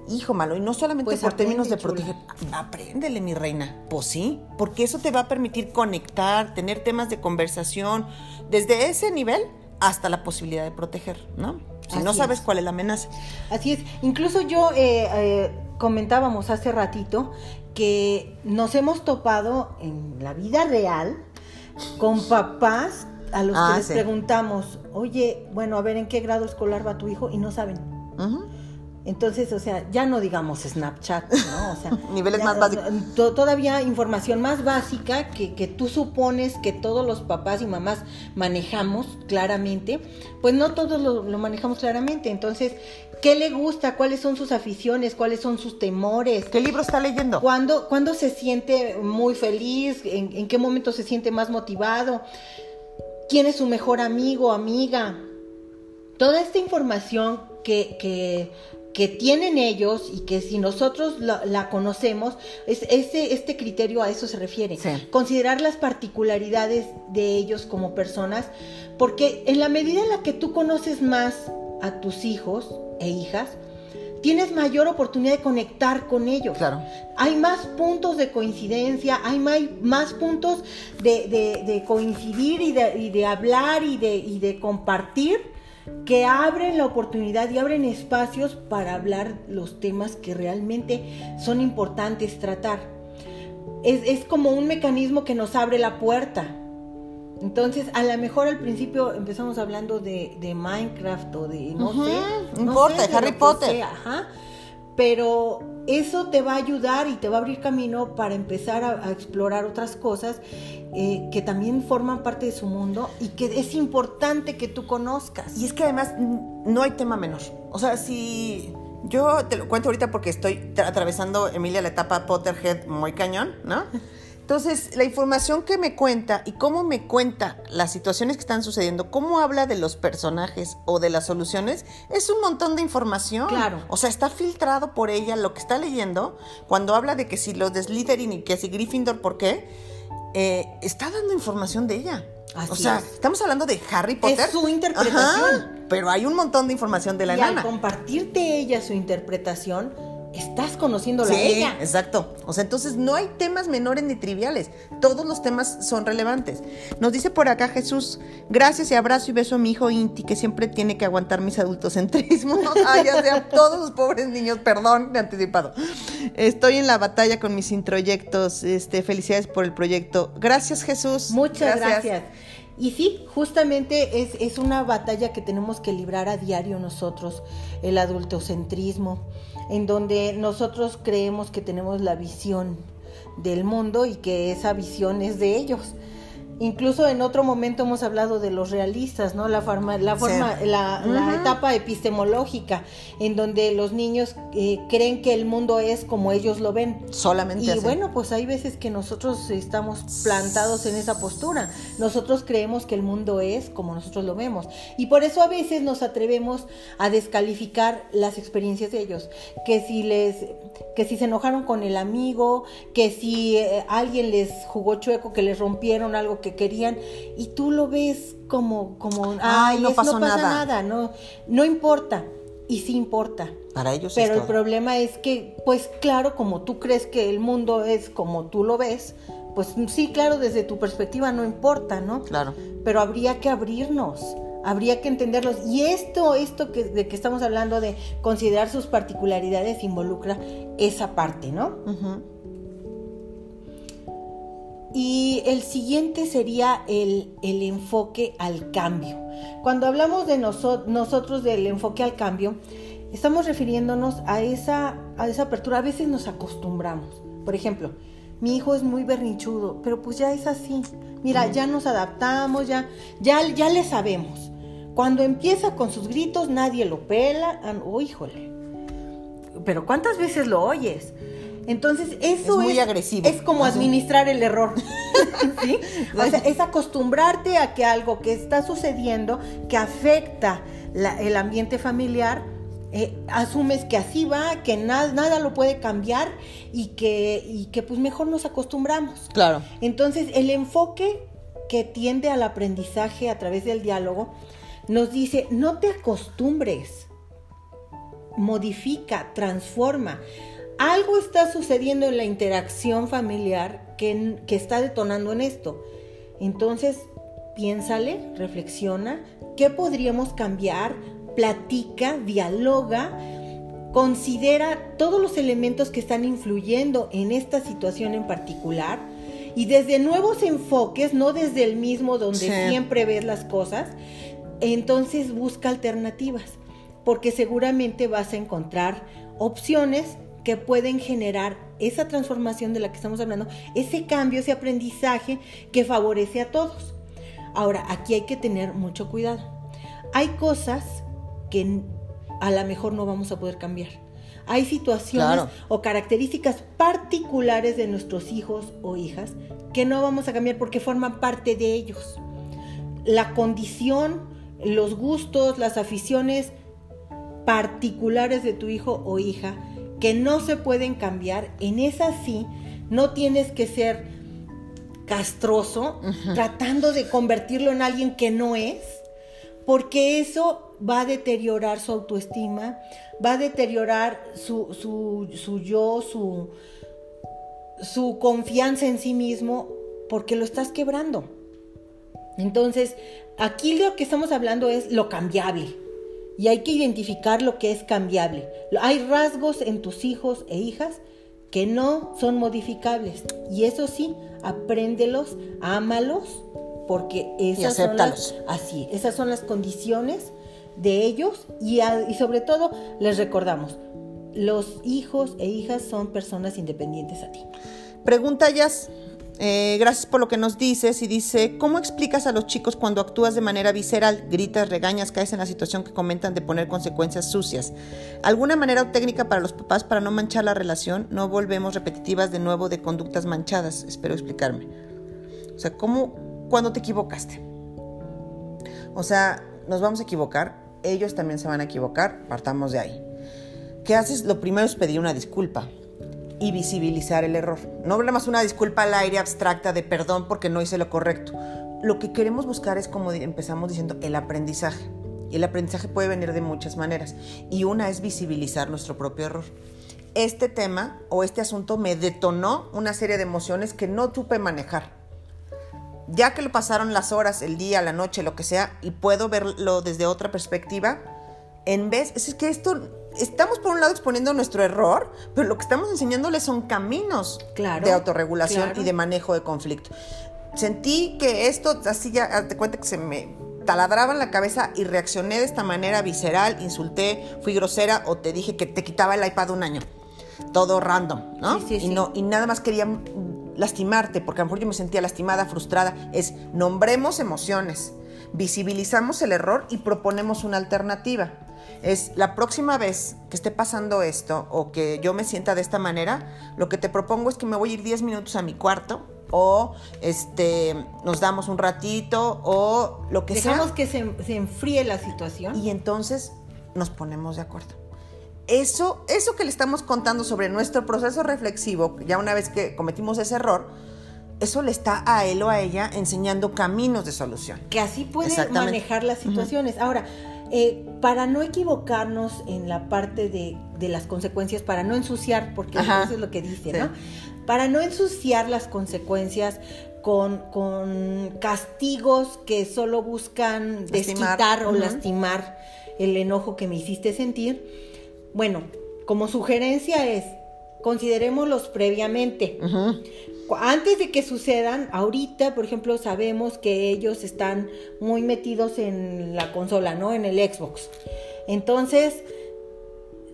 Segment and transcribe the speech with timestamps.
[0.09, 2.14] hijo malo, y no solamente pues por términos de proteger,
[2.53, 7.21] apréndele mi reina, pues sí, porque eso te va a permitir conectar, tener temas de
[7.21, 8.07] conversación,
[8.51, 9.43] desde ese nivel
[9.81, 11.61] hasta la posibilidad de proteger, ¿no?
[11.88, 13.09] Si no sabes cuál es la amenaza.
[13.51, 17.33] Así es, incluso yo eh, eh, comentábamos hace ratito
[17.75, 21.19] que nos hemos topado en la vida real
[21.99, 26.45] con papás a los que ah, les preguntamos, oye, bueno, a ver, ¿en qué grado
[26.45, 27.31] escolar va tu hijo?
[27.31, 27.79] Y no saben.
[29.07, 31.73] Entonces, o sea, ya no digamos Snapchat, ¿no?
[31.73, 32.87] O sea, niveles más básicos.
[33.14, 37.99] todavía información más básica que, que, tú supones que todos los papás y mamás
[38.35, 40.01] manejamos claramente,
[40.40, 42.31] pues no todos lo, manejamos claramente.
[42.31, 42.73] Entonces,
[43.21, 43.97] ¿qué le gusta?
[43.97, 45.14] ¿Cuáles son sus aficiones?
[45.14, 46.47] ¿Cuáles son sus temores?
[46.47, 47.43] ¿Qué libro está leyendo?
[47.43, 50.01] ¿Cuándo, cuándo se siente muy feliz?
[50.07, 52.23] ¿En, ¿En qué momento se siente más motivado?
[53.29, 55.19] ¿Quién es su mejor amigo, amiga?
[56.17, 58.53] Toda esta información que, que
[58.94, 64.28] que tienen ellos y que si nosotros la, conocemos, es, ese, este criterio a eso
[64.28, 64.78] se refiere.
[65.11, 68.46] Considerar las particularidades de ellos como personas,
[68.96, 71.35] porque en la medida en la que tú conoces más
[71.83, 73.48] a tus hijos e hijas,
[74.22, 76.57] tienes mayor oportunidad de conectar con ellos.
[76.57, 76.80] Claro.
[77.16, 80.62] Hay más puntos de coincidencia, hay más, puntos
[81.02, 85.54] de, coincidir y de, y de hablar y de, y de compartir
[86.05, 92.38] que abren la oportunidad y abren espacios para hablar los temas que realmente son importantes
[92.38, 92.81] tratar.
[93.83, 96.57] Es, como un mecanismo que nos abre la puerta.
[97.42, 102.12] Entonces, a lo mejor al principio empezamos hablando de, Minecraft o de, no sé.
[102.57, 103.83] No importa, de Harry Potter.
[103.83, 104.29] ajá,
[104.96, 109.11] pero eso te va a ayudar y te va a abrir camino para empezar a,
[109.11, 110.40] explorar otras cosas
[110.94, 115.59] eh, que también forman parte de su mundo y que es importante que tú conozcas.
[115.59, 117.40] Y es que además no hay tema menor.
[117.70, 118.72] O sea, si
[119.04, 123.85] yo te lo cuento ahorita porque estoy atravesando, Emilia, la etapa Potterhead muy cañón, ¿no?
[124.44, 129.11] Entonces, la información que me cuenta y cómo me cuenta las situaciones que están sucediendo,
[129.11, 133.48] cómo habla de los personajes o de las soluciones, es un montón de información.
[133.48, 133.83] Claro.
[133.88, 136.37] O sea, está filtrado por ella lo que está leyendo
[136.68, 139.66] cuando habla de que si los de Slytherin y que si Gryffindor, ¿por qué?
[140.35, 142.26] Eh, está dando información de ella.
[142.68, 144.40] o sea, estamos hablando de Harry Potter.
[144.40, 145.87] Es su interpretación.
[145.88, 149.94] pero hay un montón de información de la y Al compartirte ella su interpretación,
[150.35, 151.77] estás conociendo sí, ella.
[151.81, 152.35] Exacto.
[152.47, 154.70] O sea, entonces no hay temas menores ni triviales.
[155.01, 156.62] Todos los temas son relevantes.
[157.01, 160.37] Nos dice por acá Jesús, gracias y abrazo y beso a mi hijo Inti, que
[160.37, 162.59] siempre tiene que aguantar mis adultocentrismos.
[162.87, 165.73] Ay, ya sea, todos los pobres niños, perdón, de anticipado.
[166.35, 168.64] Estoy en la batalla con mis introyectos.
[168.64, 170.33] Este, felicidades por el proyecto.
[170.38, 171.31] Gracias, Jesús.
[171.31, 172.23] Muchas gracias.
[172.77, 177.44] Y sí, justamente es, es, una batalla que tenemos que librar a diario nosotros,
[177.83, 179.20] el adultocentrismo
[179.70, 182.77] en donde nosotros creemos que tenemos la visión
[183.37, 185.94] del mundo y que esa visión es de ellos.
[186.61, 189.49] Incluso en otro momento hemos hablado de los realistas, ¿no?
[189.49, 191.03] La forma, la forma, la,
[191.40, 192.85] etapa epistemológica,
[193.19, 197.05] en donde los niños eh, creen que el mundo es como ellos lo ven.
[197.11, 197.64] Solamente.
[197.64, 201.71] Y bueno, pues hay veces que nosotros estamos plantados en esa postura.
[201.99, 204.69] Nosotros creemos que el mundo es como nosotros lo vemos.
[204.97, 206.67] Y por eso a veces nos atrevemos
[206.99, 209.29] a descalificar las experiencias de ellos.
[209.67, 210.37] Que si les,
[210.95, 212.64] que si se enojaron con el amigo,
[212.95, 216.98] que si eh, alguien les jugó chueco, que les rompieron algo que querían
[217.38, 220.83] y tú lo ves como, como, ay, no, pasó pasa nada.
[220.83, 221.11] no,
[221.48, 222.24] no importa.
[222.68, 223.50] Y sí importa.
[223.74, 227.85] Para ellos Pero el problema es que, pues claro, como tú crees que el mundo
[227.85, 229.14] es como tú lo ves,
[229.54, 232.22] pues sí, claro, desde tu perspectiva no importa, ¿no?
[232.22, 232.54] Claro.
[232.85, 234.20] Pero habría que abrirnos,
[234.64, 235.57] habría que entenderlos.
[235.66, 240.38] Y esto, esto que, de que estamos hablando de considerar sus particularidades involucra
[240.78, 242.34] esa parte, ¿no?
[244.96, 249.18] Y el siguiente sería el, enfoque al cambio.
[249.64, 252.54] Cuando hablamos de nosotros del enfoque al cambio,
[253.12, 255.78] estamos refiriéndonos a esa, a esa apertura.
[255.78, 257.22] A veces nos acostumbramos.
[257.44, 257.90] Por ejemplo,
[258.40, 260.83] mi hijo es muy berrinchudo, pero pues ya es así.
[261.24, 262.88] Mira, ya nos adaptamos, ya,
[263.20, 264.52] ya, ya le sabemos.
[264.94, 267.61] Cuando empieza con sus gritos, nadie lo pela.
[267.85, 268.52] Oh, híjole.
[269.64, 271.14] Pero ¿cuántas veces lo oyes?
[271.66, 273.29] Entonces, eso es, muy agresivo.
[273.29, 274.74] es como administrar el error.
[275.62, 275.79] ¿Sí?
[276.16, 280.62] O sea, es acostumbrarte a que algo que está sucediendo, que afecta
[280.94, 282.44] el ambiente familiar,
[282.92, 286.29] eh, asumes que así va, que nada, nada lo puede cambiar
[286.72, 289.29] y que, y que pues mejor nos acostumbramos.
[289.33, 289.62] Claro.
[289.81, 291.27] Entonces, el enfoque
[291.68, 294.35] que tiende al aprendizaje a través del diálogo
[294.87, 297.09] nos dice, no te acostumbres,
[298.37, 300.20] modifica, transforma
[300.78, 305.82] algo está sucediendo en la interacción familiar que, está detonando en esto.
[306.40, 306.98] Entonces,
[307.54, 309.24] piénsale, reflexiona,
[309.56, 310.94] ¿qué podríamos cambiar?
[311.37, 313.18] Platica, dialoga,
[313.92, 318.98] considera todos los elementos que están influyendo en esta situación en particular
[319.56, 323.90] y desde nuevos enfoques, no desde el mismo donde siempre ves las cosas,
[324.60, 326.58] entonces busca alternativas,
[327.04, 329.04] porque seguramente vas a encontrar
[329.38, 335.38] opciones que pueden generar esa transformación de la que estamos hablando, ese cambio, ese aprendizaje
[335.72, 336.94] que favorece a todos.
[337.54, 339.40] Ahora, aquí hay que tener mucho cuidado.
[340.12, 340.85] Hay cosas
[341.50, 341.80] que
[342.40, 343.88] a lo mejor no vamos a poder cambiar.
[344.46, 349.33] Hay situaciones o características particulares de nuestros hijos o hijas
[349.72, 352.20] que no vamos a cambiar porque forman parte de ellos.
[353.07, 354.28] La condición,
[354.62, 356.52] los gustos, las aficiones
[357.46, 359.54] particulares de tu hijo o hija
[360.05, 362.47] que no se pueden cambiar, en esa sí
[362.90, 364.05] no tienes que ser
[365.07, 365.99] castroso
[366.35, 368.83] tratando de convertirlo en alguien que no es,
[369.64, 372.79] porque eso va a deteriorar su autoestima,
[373.25, 376.51] va a deteriorar su, su, yo, su,
[377.81, 379.71] su confianza en sí mismo,
[380.11, 381.25] porque lo estás quebrando.
[382.37, 382.95] Entonces,
[383.38, 385.84] aquí lo que estamos hablando es lo cambiable.
[386.37, 388.49] Y hay que identificar lo que es cambiable.
[388.81, 391.01] Hay rasgos en tus hijos e hijas
[391.51, 393.23] que no son modificables.
[393.51, 396.42] Y eso sí, apréndelos, ámalos,
[396.88, 400.33] porque esas son las, así, esas son las condiciones
[400.77, 403.79] de ellos y, y sobre todo les recordamos,
[404.35, 407.40] los hijos e hijas son personas independientes a ti.
[408.05, 408.90] Pregunta Jazz.
[409.40, 413.01] Eh, gracias por lo que nos dices y dice, ¿cómo explicas a los chicos cuando
[413.01, 417.31] actúas de manera visceral, gritas, regañas, caes en la situación que comentan de poner consecuencias
[417.31, 417.73] sucias?
[418.23, 421.09] ¿Alguna manera o técnica para los papás para no manchar la relación?
[421.11, 423.85] No volvemos repetitivas de nuevo de conductas manchadas.
[423.88, 424.68] Espero explicarme.
[425.55, 427.44] O sea, ¿cómo cuando te equivocaste?
[428.94, 433.05] O sea, nos vamos a equivocar, ellos también se van a equivocar, partamos de ahí.
[433.85, 434.25] ¿Qué haces?
[434.25, 435.68] Lo primero es pedir una disculpa
[436.44, 437.59] y visibilizar el error.
[437.87, 441.33] No más una disculpa al aire abstracta de perdón porque no hice lo correcto.
[441.83, 444.90] Lo que queremos buscar es, como empezamos diciendo, el aprendizaje.
[445.30, 447.14] Y el aprendizaje puede venir de muchas maneras.
[447.50, 449.44] Y una es visibilizar nuestro propio error.
[450.14, 454.92] Este tema o este asunto me detonó una serie de emociones que no supe manejar.
[456.09, 459.30] Ya que lo pasaron las horas, el día, la noche, lo que sea, y puedo
[459.30, 461.00] verlo desde otra perspectiva,
[461.64, 465.62] en vez, es que esto estamos por un lado exponiendo nuestro error, pero lo que
[465.62, 469.90] estamos enseñándoles son caminos de autorregulación y de manejo de conflicto.
[470.55, 474.85] Sentí que esto, así ya te cuenta que se me taladraba en la cabeza y
[474.85, 479.27] reaccioné de esta manera visceral, insulté, fui grosera o te dije que te quitaba el
[479.27, 479.81] iPad un año.
[480.53, 481.59] Todo random, ¿no?
[481.61, 482.87] Sí, sí, y, no y nada más quería
[483.57, 486.11] lastimarte, porque a lo mejor yo me sentía lastimada, frustrada.
[486.12, 487.92] Es nombremos emociones,
[488.35, 491.33] visibilizamos el error y proponemos una alternativa
[491.85, 495.79] es la próxima vez que esté pasando esto o que yo me sienta de esta
[495.79, 498.55] manera, lo que te propongo es que me voy a ir 10 minutos a mi
[498.55, 503.53] cuarto o este nos damos un ratito o lo que sea.
[503.53, 505.57] Dejamos que se, se, enfríe la situación.
[505.57, 506.33] Y entonces
[506.75, 507.75] nos ponemos de acuerdo.
[508.47, 513.18] Eso, eso que le estamos contando sobre nuestro proceso reflexivo, ya una vez que cometimos
[513.18, 513.70] ese error,
[514.40, 517.61] eso le está a él o a ella enseñando caminos de solución.
[517.70, 519.79] Que así puede manejar las situaciones.
[519.79, 520.07] Ahora,
[520.51, 523.57] eh, para no equivocarnos en la parte de,
[523.88, 526.90] las consecuencias, para no ensuciar, porque eso es lo que dice, ¿no?
[527.47, 529.61] Para no ensuciar las consecuencias
[530.03, 535.59] con, castigos que solo buscan desquitar o lastimar
[535.99, 537.92] el enojo que me hiciste sentir.
[538.35, 538.62] Bueno,
[539.07, 540.25] como sugerencia es,
[540.83, 542.59] considerémoslos previamente
[543.59, 547.68] antes de que sucedan, ahorita, por ejemplo, sabemos que ellos están
[548.00, 550.12] muy metidos en la consola, ¿no?
[550.12, 550.88] En el Xbox.
[551.46, 552.22] Entonces,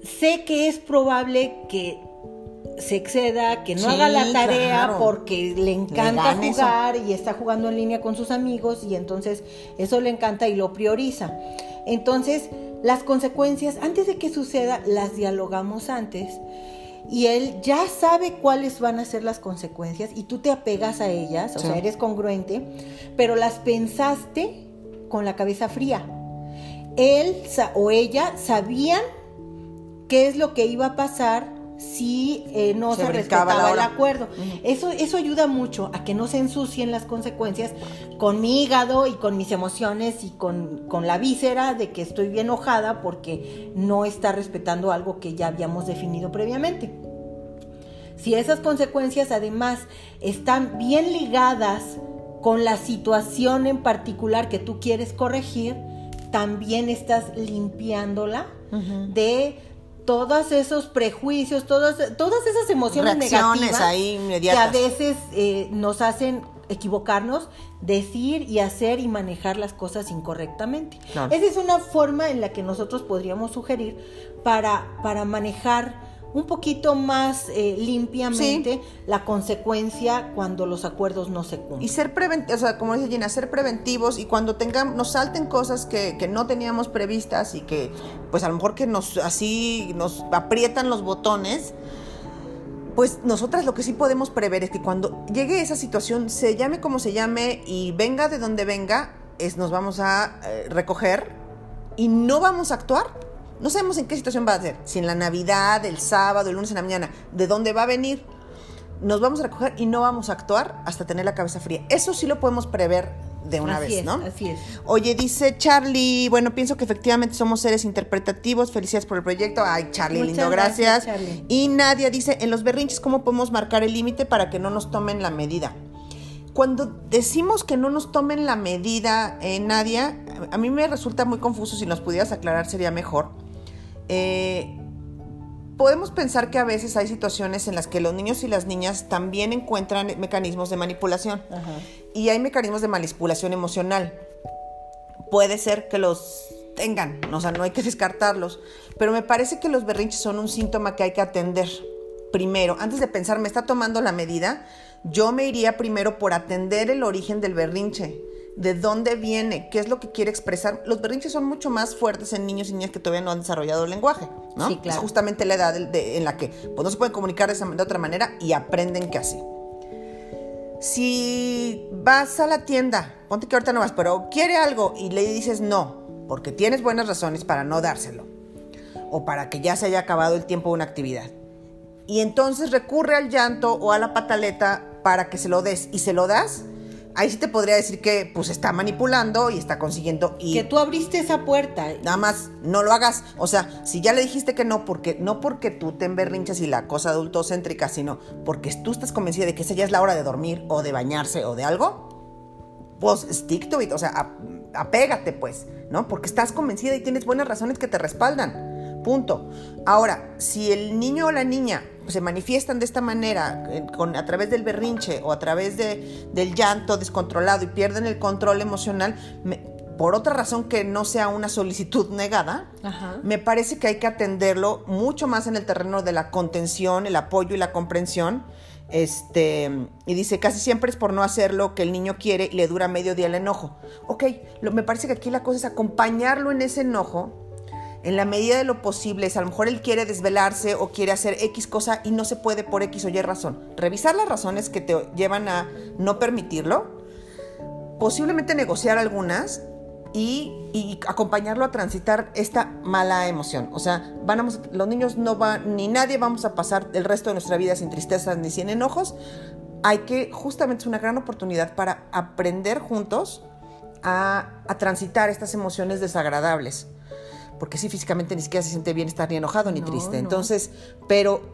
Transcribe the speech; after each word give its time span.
sé 0.03 0.45
que 0.45 0.69
es 0.69 0.79
probable 0.79 1.55
que 1.69 1.99
se 2.79 2.97
exceda, 2.97 3.63
que 3.63 3.75
no 3.75 3.89
haga 3.89 4.09
la 4.09 4.33
tarea 4.33 4.97
porque 4.99 5.55
le 5.57 5.73
encanta 5.73 6.37
jugar 6.37 6.97
y 6.97 7.13
está 7.13 7.35
jugando 7.35 7.69
en 7.69 7.77
línea 7.77 8.01
con 8.01 8.17
sus 8.17 8.31
amigos 8.31 8.85
y 8.89 8.95
entonces 8.95 9.43
eso 9.79 10.01
le 10.01 10.11
encanta 10.11 10.49
y 10.49 10.55
lo 10.55 10.73
prioriza. 10.73 11.31
Entonces, 11.87 12.49
las 12.83 13.03
consecuencias, 13.03 13.77
antes 13.83 14.07
de 14.07 14.17
que 14.17 14.31
suceda, 14.31 14.81
las 14.87 15.15
dialogamos 15.15 15.91
antes 15.91 16.41
y 17.09 17.27
él 17.27 17.61
ya 17.63 17.87
sabe 17.89 18.35
cuáles 18.35 18.81
van 18.81 18.99
a 18.99 19.05
ser 19.05 19.25
las 19.25 19.39
consecuencias 19.39 20.11
y 20.15 20.25
tú 20.25 20.39
te 20.39 20.51
apegas 20.51 21.01
a 21.01 21.09
ellas, 21.09 21.57
o 21.57 21.59
sea, 21.59 21.77
eres 21.77 21.97
congruente, 21.97 22.63
pero 23.17 23.37
las 23.37 23.55
pensaste 23.55 24.67
con 25.09 25.25
la 25.25 25.37
cabeza 25.37 25.69
fría. 25.69 26.05
Él 26.97 27.37
o 27.75 27.91
ella 27.91 28.33
sabían 28.37 29.03
qué 30.09 30.29
es 30.29 30.37
lo 30.37 30.55
que 30.55 30.67
iba 30.67 30.87
a 30.87 30.97
pasar 30.97 31.60
si 31.81 32.45
eh, 32.49 32.75
no 32.75 32.95
se, 32.95 33.07
respetaba 33.07 33.73
el 33.73 33.81
acuerdo. 33.81 34.29
eso, 34.63 34.91
eso 34.91 35.17
ayuda 35.17 35.47
mucho 35.47 35.91
a 35.95 36.05
que 36.05 36.15
no 36.15 36.29
se 36.29 36.39
ensucien 36.39 36.91
las 36.91 37.05
consecuencias 37.05 37.73
con 38.19 38.41
mi 38.41 38.63
hígado 38.63 39.07
y 39.07 39.15
con 39.15 39.37
mis 39.39 39.51
emociones 39.51 40.23
y 40.23 40.31
con, 40.31 40.87
con 40.89 41.07
la 41.07 41.17
víscera 41.17 41.73
de 41.75 41.91
que 41.91 42.03
estoy 42.03 42.29
bien 42.29 42.47
enojada 42.47 43.01
porque 43.01 43.73
no 43.75 44.05
está 44.05 44.33
respetando 44.33 44.93
algo 44.93 45.21
que 45.21 45.35
ya 45.35 45.47
habíamos 45.47 45.87
definido 45.87 46.31
previamente. 46.31 46.93
Si 48.17 48.35
esas 48.35 48.61
consecuencias 48.61 49.31
además 49.31 49.81
están 50.21 50.77
bien 50.77 51.13
ligadas 51.13 51.97
con 52.43 52.65
la 52.65 52.77
situación 52.77 53.67
en 53.67 53.83
particular 53.83 54.49
que 54.49 54.59
tú 54.59 54.81
quieres 54.81 55.15
corregir, 55.15 55.77
también 56.31 56.89
estás 56.89 57.37
limpiándola 57.37 58.47
de 59.09 59.59
todos 60.05 60.53
esos 60.53 60.87
prejuicios, 60.87 61.67
todas, 61.67 62.17
todas 62.17 62.47
esas 62.47 62.71
emociones 62.71 63.17
negativas 63.17 63.81
ahí 63.81 64.39
que 64.41 64.51
a 64.51 64.71
veces 64.71 65.17
eh, 65.33 65.69
nos 65.71 66.01
hacen 66.01 66.43
equivocarnos, 66.69 67.49
decir 67.81 68.49
y 68.49 68.61
hacer 68.61 69.01
y 69.01 69.09
manejar 69.09 69.57
las 69.57 69.73
cosas 69.73 70.11
incorrectamente. 70.11 70.99
Esa 71.11 71.35
es 71.35 71.57
una 71.57 71.79
forma 71.79 72.31
en 72.31 72.41
la 72.41 72.51
que 72.51 72.63
nosotros 72.63 73.03
podríamos 73.03 73.53
sugerir 73.53 73.99
para, 74.45 74.87
para 75.03 75.25
manejar 75.25 76.10
un 76.33 76.45
poquito 76.45 76.95
más 76.95 77.49
eh, 77.49 77.77
limpiamente 77.79 78.81
la 79.07 79.25
consecuencia 79.25 80.33
cuando 80.35 80.67
los 80.67 80.85
acuerdos 80.85 81.29
no 81.29 81.43
se 81.43 81.59
cumplen. 81.59 81.83
Y 81.83 81.89
ser 81.89 82.15
preventivos, 82.15 82.63
o 82.63 82.67
sea, 82.67 82.79
como 82.79 82.95
dice 82.95 83.09
Gina, 83.09 83.29
ser 83.29 83.51
preventivos 83.51 84.19
y 84.19 84.27
cuando 84.27 84.57
tengan, 84.57 84.97
nos 84.97 85.13
salten 85.13 85.47
cosas 85.47 85.87
que, 85.87 86.17
que, 86.19 86.29
no 86.29 86.47
teníamos 86.47 86.89
previstas 86.89 87.55
y 87.55 87.63
que 87.63 87.91
pues 88.31 88.45
a 88.45 88.49
lo 88.49 88.55
mejor 88.55 88.75
que 88.75 88.87
nos 88.87 89.17
así 89.19 89.93
nos 89.97 90.25
aprietan 90.31 90.89
los 90.89 91.03
botones, 91.03 91.75
pues 92.95 93.21
nosotras 93.25 93.65
lo 93.65 93.75
que 93.75 93.83
sí 93.83 93.93
podemos 93.93 94.31
prever 94.31 94.63
es 94.63 94.71
que 94.71 94.81
cuando 94.83 95.25
llegue 95.33 95.61
esa 95.61 95.77
situación, 95.77 96.31
se 96.31 96.57
llame 96.57 96.81
como 96.81 96.99
se 96.99 97.13
llame 97.13 97.63
y 97.67 97.93
venga 97.93 98.29
de 98.29 98.39
donde 98.39 98.65
venga, 98.65 99.15
es, 99.39 99.57
nos 99.57 99.71
vamos 99.71 100.01
a 100.01 100.41
eh, 100.45 100.67
recoger 100.69 101.33
y 101.97 102.09
no 102.09 102.41
vamos 102.41 102.71
a 102.71 102.75
actuar 102.75 103.30
No 103.61 103.71
sabemos 103.71 103.99
en 103.99 104.07
qué 104.07 104.17
situación 104.17 104.47
va 104.47 104.55
a 104.55 104.63
ser, 104.63 104.77
si 104.85 104.99
en 104.99 105.07
la 105.07 105.15
Navidad, 105.15 105.85
el 105.85 105.99
sábado, 105.99 106.49
el 106.49 106.57
lunes 106.57 106.71
en 106.71 106.77
la 106.77 106.83
mañana, 106.83 107.11
de 107.33 107.47
dónde 107.47 107.73
va 107.73 107.83
a 107.83 107.87
venir. 107.87 108.25
Nos 109.03 109.21
vamos 109.21 109.41
a 109.41 109.45
recoger 109.45 109.75
y 109.77 109.87
no 109.87 110.01
vamos 110.01 110.29
a 110.29 110.33
actuar 110.33 110.83
hasta 110.85 111.07
tener 111.07 111.25
la 111.25 111.35
cabeza 111.35 111.61
fría. 111.61 111.85
Eso 111.89 112.13
sí 112.15 112.27
lo 112.27 112.41
podemos 112.41 112.67
prever 112.67 113.11
de 113.45 113.61
una 113.61 113.79
vez, 113.79 114.05
¿no? 114.05 114.15
Así 114.15 114.49
es. 114.49 114.61
Oye, 114.85 115.15
dice 115.15 115.57
Charlie, 115.59 116.29
bueno, 116.29 116.55
pienso 116.55 116.77
que 116.77 116.85
efectivamente 116.85 117.35
somos 117.35 117.61
seres 117.61 117.85
interpretativos. 117.85 118.73
Felicidades 118.73 119.07
por 119.07 119.19
el 119.19 119.25
proyecto. 119.25 119.63
Ay, 119.65 119.89
Charlie, 119.91 120.21
Muchas 120.21 120.37
lindo, 120.37 120.51
gracias, 120.51 121.05
gracias. 121.05 121.17
Charlie. 121.17 121.45
Y 121.49 121.69
Nadia 121.69 122.11
dice, 122.11 122.39
en 122.41 122.51
los 122.51 122.63
berrinches, 122.63 123.01
¿cómo 123.01 123.25
podemos 123.25 123.51
marcar 123.51 123.83
el 123.83 123.93
límite 123.93 124.27
para 124.27 124.51
que 124.51 124.59
no 124.59 124.71
nos 124.71 124.91
tomen 124.91 125.23
la 125.23 125.31
medida? 125.31 125.75
Cuando 126.53 126.87
decimos 127.09 127.65
que 127.65 127.77
no 127.77 127.91
nos 127.91 128.13
tomen 128.13 128.45
la 128.45 128.57
medida, 128.57 129.39
eh, 129.41 129.61
Nadia, 129.61 130.19
a 130.51 130.59
mí 130.59 130.71
me 130.71 130.87
resulta 130.87 131.25
muy 131.25 131.39
confuso. 131.39 131.77
Si 131.77 131.87
nos 131.87 132.01
pudieras 132.01 132.33
aclarar 132.33 132.69
sería 132.69 132.91
mejor. 132.91 133.31
Eh, 134.13 134.77
podemos 135.77 136.11
pensar 136.11 136.51
que 136.51 136.59
a 136.59 136.65
veces 136.65 136.97
hay 136.97 137.07
situaciones 137.07 137.69
en 137.69 137.77
las 137.77 137.87
que 137.87 138.01
los 138.01 138.13
niños 138.13 138.43
y 138.43 138.49
las 138.49 138.67
niñas 138.67 139.09
también 139.09 139.53
encuentran 139.53 140.19
mecanismos 140.19 140.69
de 140.69 140.77
manipulación. 140.77 141.41
Ajá. 141.49 141.79
Y 142.13 142.29
hay 142.29 142.41
mecanismos 142.41 142.83
de 142.83 142.89
manipulación 142.89 143.53
emocional. 143.53 144.13
Puede 145.31 145.59
ser 145.59 145.89
que 145.89 145.99
los 145.99 146.49
tengan, 146.75 147.21
o 147.33 147.41
sea, 147.41 147.53
no 147.53 147.63
hay 147.63 147.71
que 147.71 147.83
descartarlos. 147.85 148.59
Pero 148.99 149.13
me 149.13 149.23
parece 149.23 149.61
que 149.61 149.69
los 149.69 149.87
berrinches 149.87 150.21
son 150.21 150.41
un 150.41 150.49
síntoma 150.49 150.97
que 150.97 151.05
hay 151.05 151.13
que 151.13 151.21
atender 151.21 151.69
primero. 152.33 152.77
Antes 152.81 152.99
de 152.99 153.07
pensar, 153.07 153.39
¿me 153.39 153.47
está 153.47 153.65
tomando 153.65 154.01
la 154.01 154.11
medida? 154.11 154.67
Yo 155.05 155.31
me 155.31 155.47
iría 155.47 155.77
primero 155.77 156.19
por 156.19 156.33
atender 156.33 156.91
el 156.91 157.05
origen 157.05 157.41
del 157.41 157.55
berrinche. 157.55 158.21
¿De 158.57 158.75
dónde 158.75 159.15
viene? 159.15 159.71
¿Qué 159.71 159.79
es 159.79 159.89
lo 159.89 160.01
que 160.01 160.11
quiere 160.11 160.31
expresar? 160.31 160.83
Los 160.85 161.01
berrinches 161.01 161.33
son 161.33 161.45
mucho 161.45 161.71
más 161.71 161.95
fuertes 161.97 162.33
en 162.33 162.47
niños 162.47 162.69
y 162.69 162.73
niñas 162.75 162.91
que 162.91 162.99
todavía 162.99 163.23
no 163.25 163.31
han 163.31 163.41
desarrollado 163.41 163.85
el 163.85 163.91
lenguaje, 163.91 164.29
¿no? 164.57 164.69
Sí, 164.69 164.77
claro. 164.83 164.97
Es 164.99 165.01
justamente 165.01 165.45
la 165.45 165.55
edad 165.55 165.73
de- 165.73 165.87
de- 165.87 166.17
en 166.19 166.25
la 166.25 166.37
que 166.37 166.49
pues, 166.49 166.83
no 166.85 166.91
se 166.91 166.97
pueden 166.97 167.13
comunicar 167.13 167.49
de, 167.49 167.55
esa- 167.55 167.65
de 167.67 167.83
otra 167.83 167.99
manera 167.99 168.33
y 168.41 168.53
aprenden 168.53 169.09
que 169.11 169.19
así. 169.19 169.39
Si 170.81 171.89
vas 171.93 172.41
a 172.41 172.47
la 172.47 172.65
tienda, 172.65 173.15
ponte 173.29 173.47
que 173.47 173.55
ahorita 173.57 173.73
no 173.73 173.81
vas, 173.81 173.93
pero 173.93 174.29
quiere 174.31 174.57
algo 174.57 174.95
y 174.97 175.11
le 175.11 175.23
dices 175.23 175.61
no, 175.61 176.25
porque 176.27 176.53
tienes 176.53 176.83
buenas 176.83 177.07
razones 177.07 177.45
para 177.45 177.65
no 177.65 177.81
dárselo, 177.81 178.25
o 179.11 179.25
para 179.25 179.51
que 179.51 179.61
ya 179.61 179.77
se 179.77 179.87
haya 179.87 179.99
acabado 180.01 180.37
el 180.37 180.47
tiempo 180.47 180.71
de 180.71 180.75
una 180.75 180.85
actividad. 180.85 181.31
Y 182.07 182.21
entonces 182.21 182.71
recurre 182.71 183.15
al 183.15 183.29
llanto 183.31 183.75
o 183.75 183.93
a 183.93 183.99
la 183.99 184.15
pataleta 184.15 184.85
para 185.05 185.29
que 185.29 185.39
se 185.39 185.49
lo 185.49 185.63
des 185.63 185.89
y 185.93 185.99
se 186.01 186.13
lo 186.13 186.27
das, 186.27 186.65
ahí 187.17 187.29
sí 187.31 187.37
te 187.37 187.49
podría 187.49 187.75
decir 187.77 188.01
que 188.01 188.31
pues 188.33 188.49
está 188.51 188.73
manipulando 188.73 189.51
y 189.51 189.59
está 189.59 189.79
consiguiendo 189.79 190.37
y 190.39 190.55
Que 190.55 190.65
tú 190.65 190.79
abriste 190.79 191.19
esa 191.19 191.45
puerta. 191.45 191.87
nada 192.05 192.17
más 192.17 192.51
no 192.63 192.83
lo 192.83 192.93
hagas. 192.93 193.25
O 193.39 193.47
sea, 193.47 193.83
si 193.85 194.01
ya 194.01 194.13
le 194.13 194.23
dijiste 194.23 194.55
que 194.55 194.65
no, 194.65 194.85
porque 194.85 195.17
no 195.21 195.41
porque 195.41 195.71
tú 195.71 195.93
te 195.93 196.05
emberrinchas 196.05 196.61
y 196.61 196.67
la 196.67 196.87
cosa 196.87 197.11
adultocéntrica, 197.11 197.89
sino 197.89 198.19
porque 198.45 198.73
tú 198.85 198.93
estás 198.93 199.13
convencida 199.13 199.47
de 199.47 199.55
que 199.55 199.63
esa 199.63 199.75
ya 199.75 199.85
es 199.85 199.91
la 199.91 200.01
hora 200.03 200.15
de 200.15 200.23
dormir 200.23 200.65
o 200.69 200.83
de 200.83 200.93
bañarse 200.93 201.45
o 201.45 201.55
de 201.57 201.65
algo, 201.65 202.97
pues 203.01 203.27
stick 203.31 203.69
to 203.71 203.81
it, 203.81 203.93
o 203.93 203.99
sea, 203.99 204.11
ap- 204.11 204.39
apégate 204.75 205.33
pues, 205.33 205.67
¿no? 205.91 206.07
Porque 206.07 206.27
estás 206.27 206.53
convencida 206.53 206.95
y 206.95 207.01
tienes 207.03 207.25
buenas 207.25 207.49
razones 207.49 207.79
que 207.79 207.89
te 207.89 207.97
respaldan. 207.99 208.70
Punto. 209.05 209.51
Ahora, 209.87 210.35
si 210.39 210.73
el 210.73 210.99
niño 210.99 211.27
o 211.27 211.33
la 211.33 211.45
niña 211.45 211.83
se 212.07 212.21
manifiestan 212.21 212.79
de 212.79 212.85
esta 212.85 213.01
manera, 213.01 213.65
eh, 213.71 213.87
con, 213.97 214.17
a 214.17 214.25
través 214.27 214.51
del 214.51 214.63
berrinche 214.63 215.21
o 215.23 215.33
a 215.33 215.39
través 215.39 215.77
de, 215.77 216.29
del 216.33 216.55
llanto 216.55 216.97
descontrolado 216.97 217.65
y 217.65 217.69
pierden 217.69 218.07
el 218.07 218.19
control 218.19 218.61
emocional, 218.61 219.15
me- 219.45 219.69
por 219.97 220.15
otra 220.15 220.33
razón 220.33 220.65
que 220.65 220.83
no 220.83 221.05
sea 221.05 221.29
una 221.29 221.49
solicitud 221.49 222.09
negada, 222.15 222.71
Ajá. 222.83 223.19
me 223.23 223.39
parece 223.39 223.79
que 223.79 223.87
hay 223.87 223.99
que 223.99 224.07
atenderlo 224.07 224.83
mucho 224.87 225.27
más 225.29 225.47
en 225.47 225.57
el 225.57 225.67
terreno 225.67 226.03
de 226.03 226.13
la 226.13 226.31
contención, 226.31 227.07
el 227.07 227.17
apoyo 227.17 227.55
y 227.55 227.59
la 227.59 227.71
comprensión. 227.73 228.45
Este, 228.93 229.71
y 230.07 230.15
dice, 230.15 230.41
casi 230.41 230.59
siempre 230.59 230.91
es 230.91 230.97
por 230.97 231.13
no 231.13 231.23
hacer 231.23 231.55
lo 231.55 231.75
que 231.77 231.83
el 231.83 231.93
niño 231.93 232.17
quiere 232.19 232.49
y 232.51 232.57
le 232.57 232.67
dura 232.67 232.89
medio 232.89 233.15
día 233.15 233.27
el 233.27 233.35
enojo. 233.37 233.77
Ok, 234.09 234.25
lo- 234.63 234.73
me 234.73 234.83
parece 234.83 235.07
que 235.07 235.13
aquí 235.15 235.31
la 235.31 235.43
cosa 235.43 235.59
es 235.59 235.65
acompañarlo 235.65 236.51
en 236.51 236.61
ese 236.63 236.81
enojo 236.81 237.50
en 238.03 238.17
la 238.17 238.25
medida 238.25 238.57
de 238.57 238.65
lo 238.65 238.83
posible. 238.83 239.27
Es, 239.27 239.37
a 239.37 239.41
lo 239.41 239.49
mejor 239.49 239.69
él 239.69 239.83
quiere 239.83 240.07
desvelarse 240.07 240.75
o 240.75 240.89
quiere 240.91 241.13
hacer 241.13 241.37
X 241.41 241.67
cosa 241.67 242.01
y 242.05 242.11
no 242.11 242.25
se 242.25 242.37
puede 242.37 242.65
por 242.65 242.83
X 242.83 243.05
o 243.05 243.09
Y 243.09 243.21
razón. 243.23 243.59
Revisar 243.77 244.15
las 244.15 244.29
razones 244.29 244.71
que 244.71 244.81
te 244.81 244.97
llevan 245.15 245.49
a 245.49 245.69
no 245.99 246.19
permitirlo, 246.19 247.01
posiblemente 247.99 248.55
negociar 248.55 248.99
algunas 248.99 249.63
y, 250.13 250.99
acompañarlo 251.07 251.65
a 251.65 251.71
transitar 251.71 252.31
esta 252.35 252.65
mala 252.83 253.29
emoción. 253.29 253.69
O 253.73 253.79
sea, 253.79 254.13
van 254.25 254.41
a- 254.41 254.49
los 254.73 254.89
niños 254.89 255.17
no 255.17 255.37
van, 255.37 255.77
ni 255.77 255.89
nadie 255.89 256.19
vamos 256.19 256.45
a 256.45 256.55
pasar 256.55 256.89
el 256.95 257.05
resto 257.05 257.31
de 257.31 257.35
nuestra 257.35 257.57
vida 257.57 257.77
sin 257.77 257.91
tristezas 257.91 258.37
ni 258.39 258.51
sin 258.51 258.71
enojos. 258.71 259.15
Hay 259.83 259.99
que, 259.99 260.31
justamente 260.33 260.83
es 260.83 260.87
una 260.87 260.99
gran 260.99 261.17
oportunidad 261.17 261.75
para 261.75 262.05
aprender 262.13 262.79
juntos 262.79 263.45
a 264.03 264.63
transitar 264.79 265.29
estas 265.29 265.55
emociones 265.55 266.01
desagradables. 266.01 266.87
Porque 267.61 267.79
sí, 267.79 267.89
físicamente 267.89 268.35
ni 268.35 268.43
siquiera 268.43 268.65
se 268.65 268.71
siente 268.71 268.93
bien 268.95 269.07
estar 269.07 269.31
ni 269.31 269.37
enojado 269.37 269.71
ni 269.71 269.81
No, 269.81 269.87
triste. 269.87 270.13
no. 270.13 270.19
Entonces, 270.19 270.71
pero, 271.07 271.53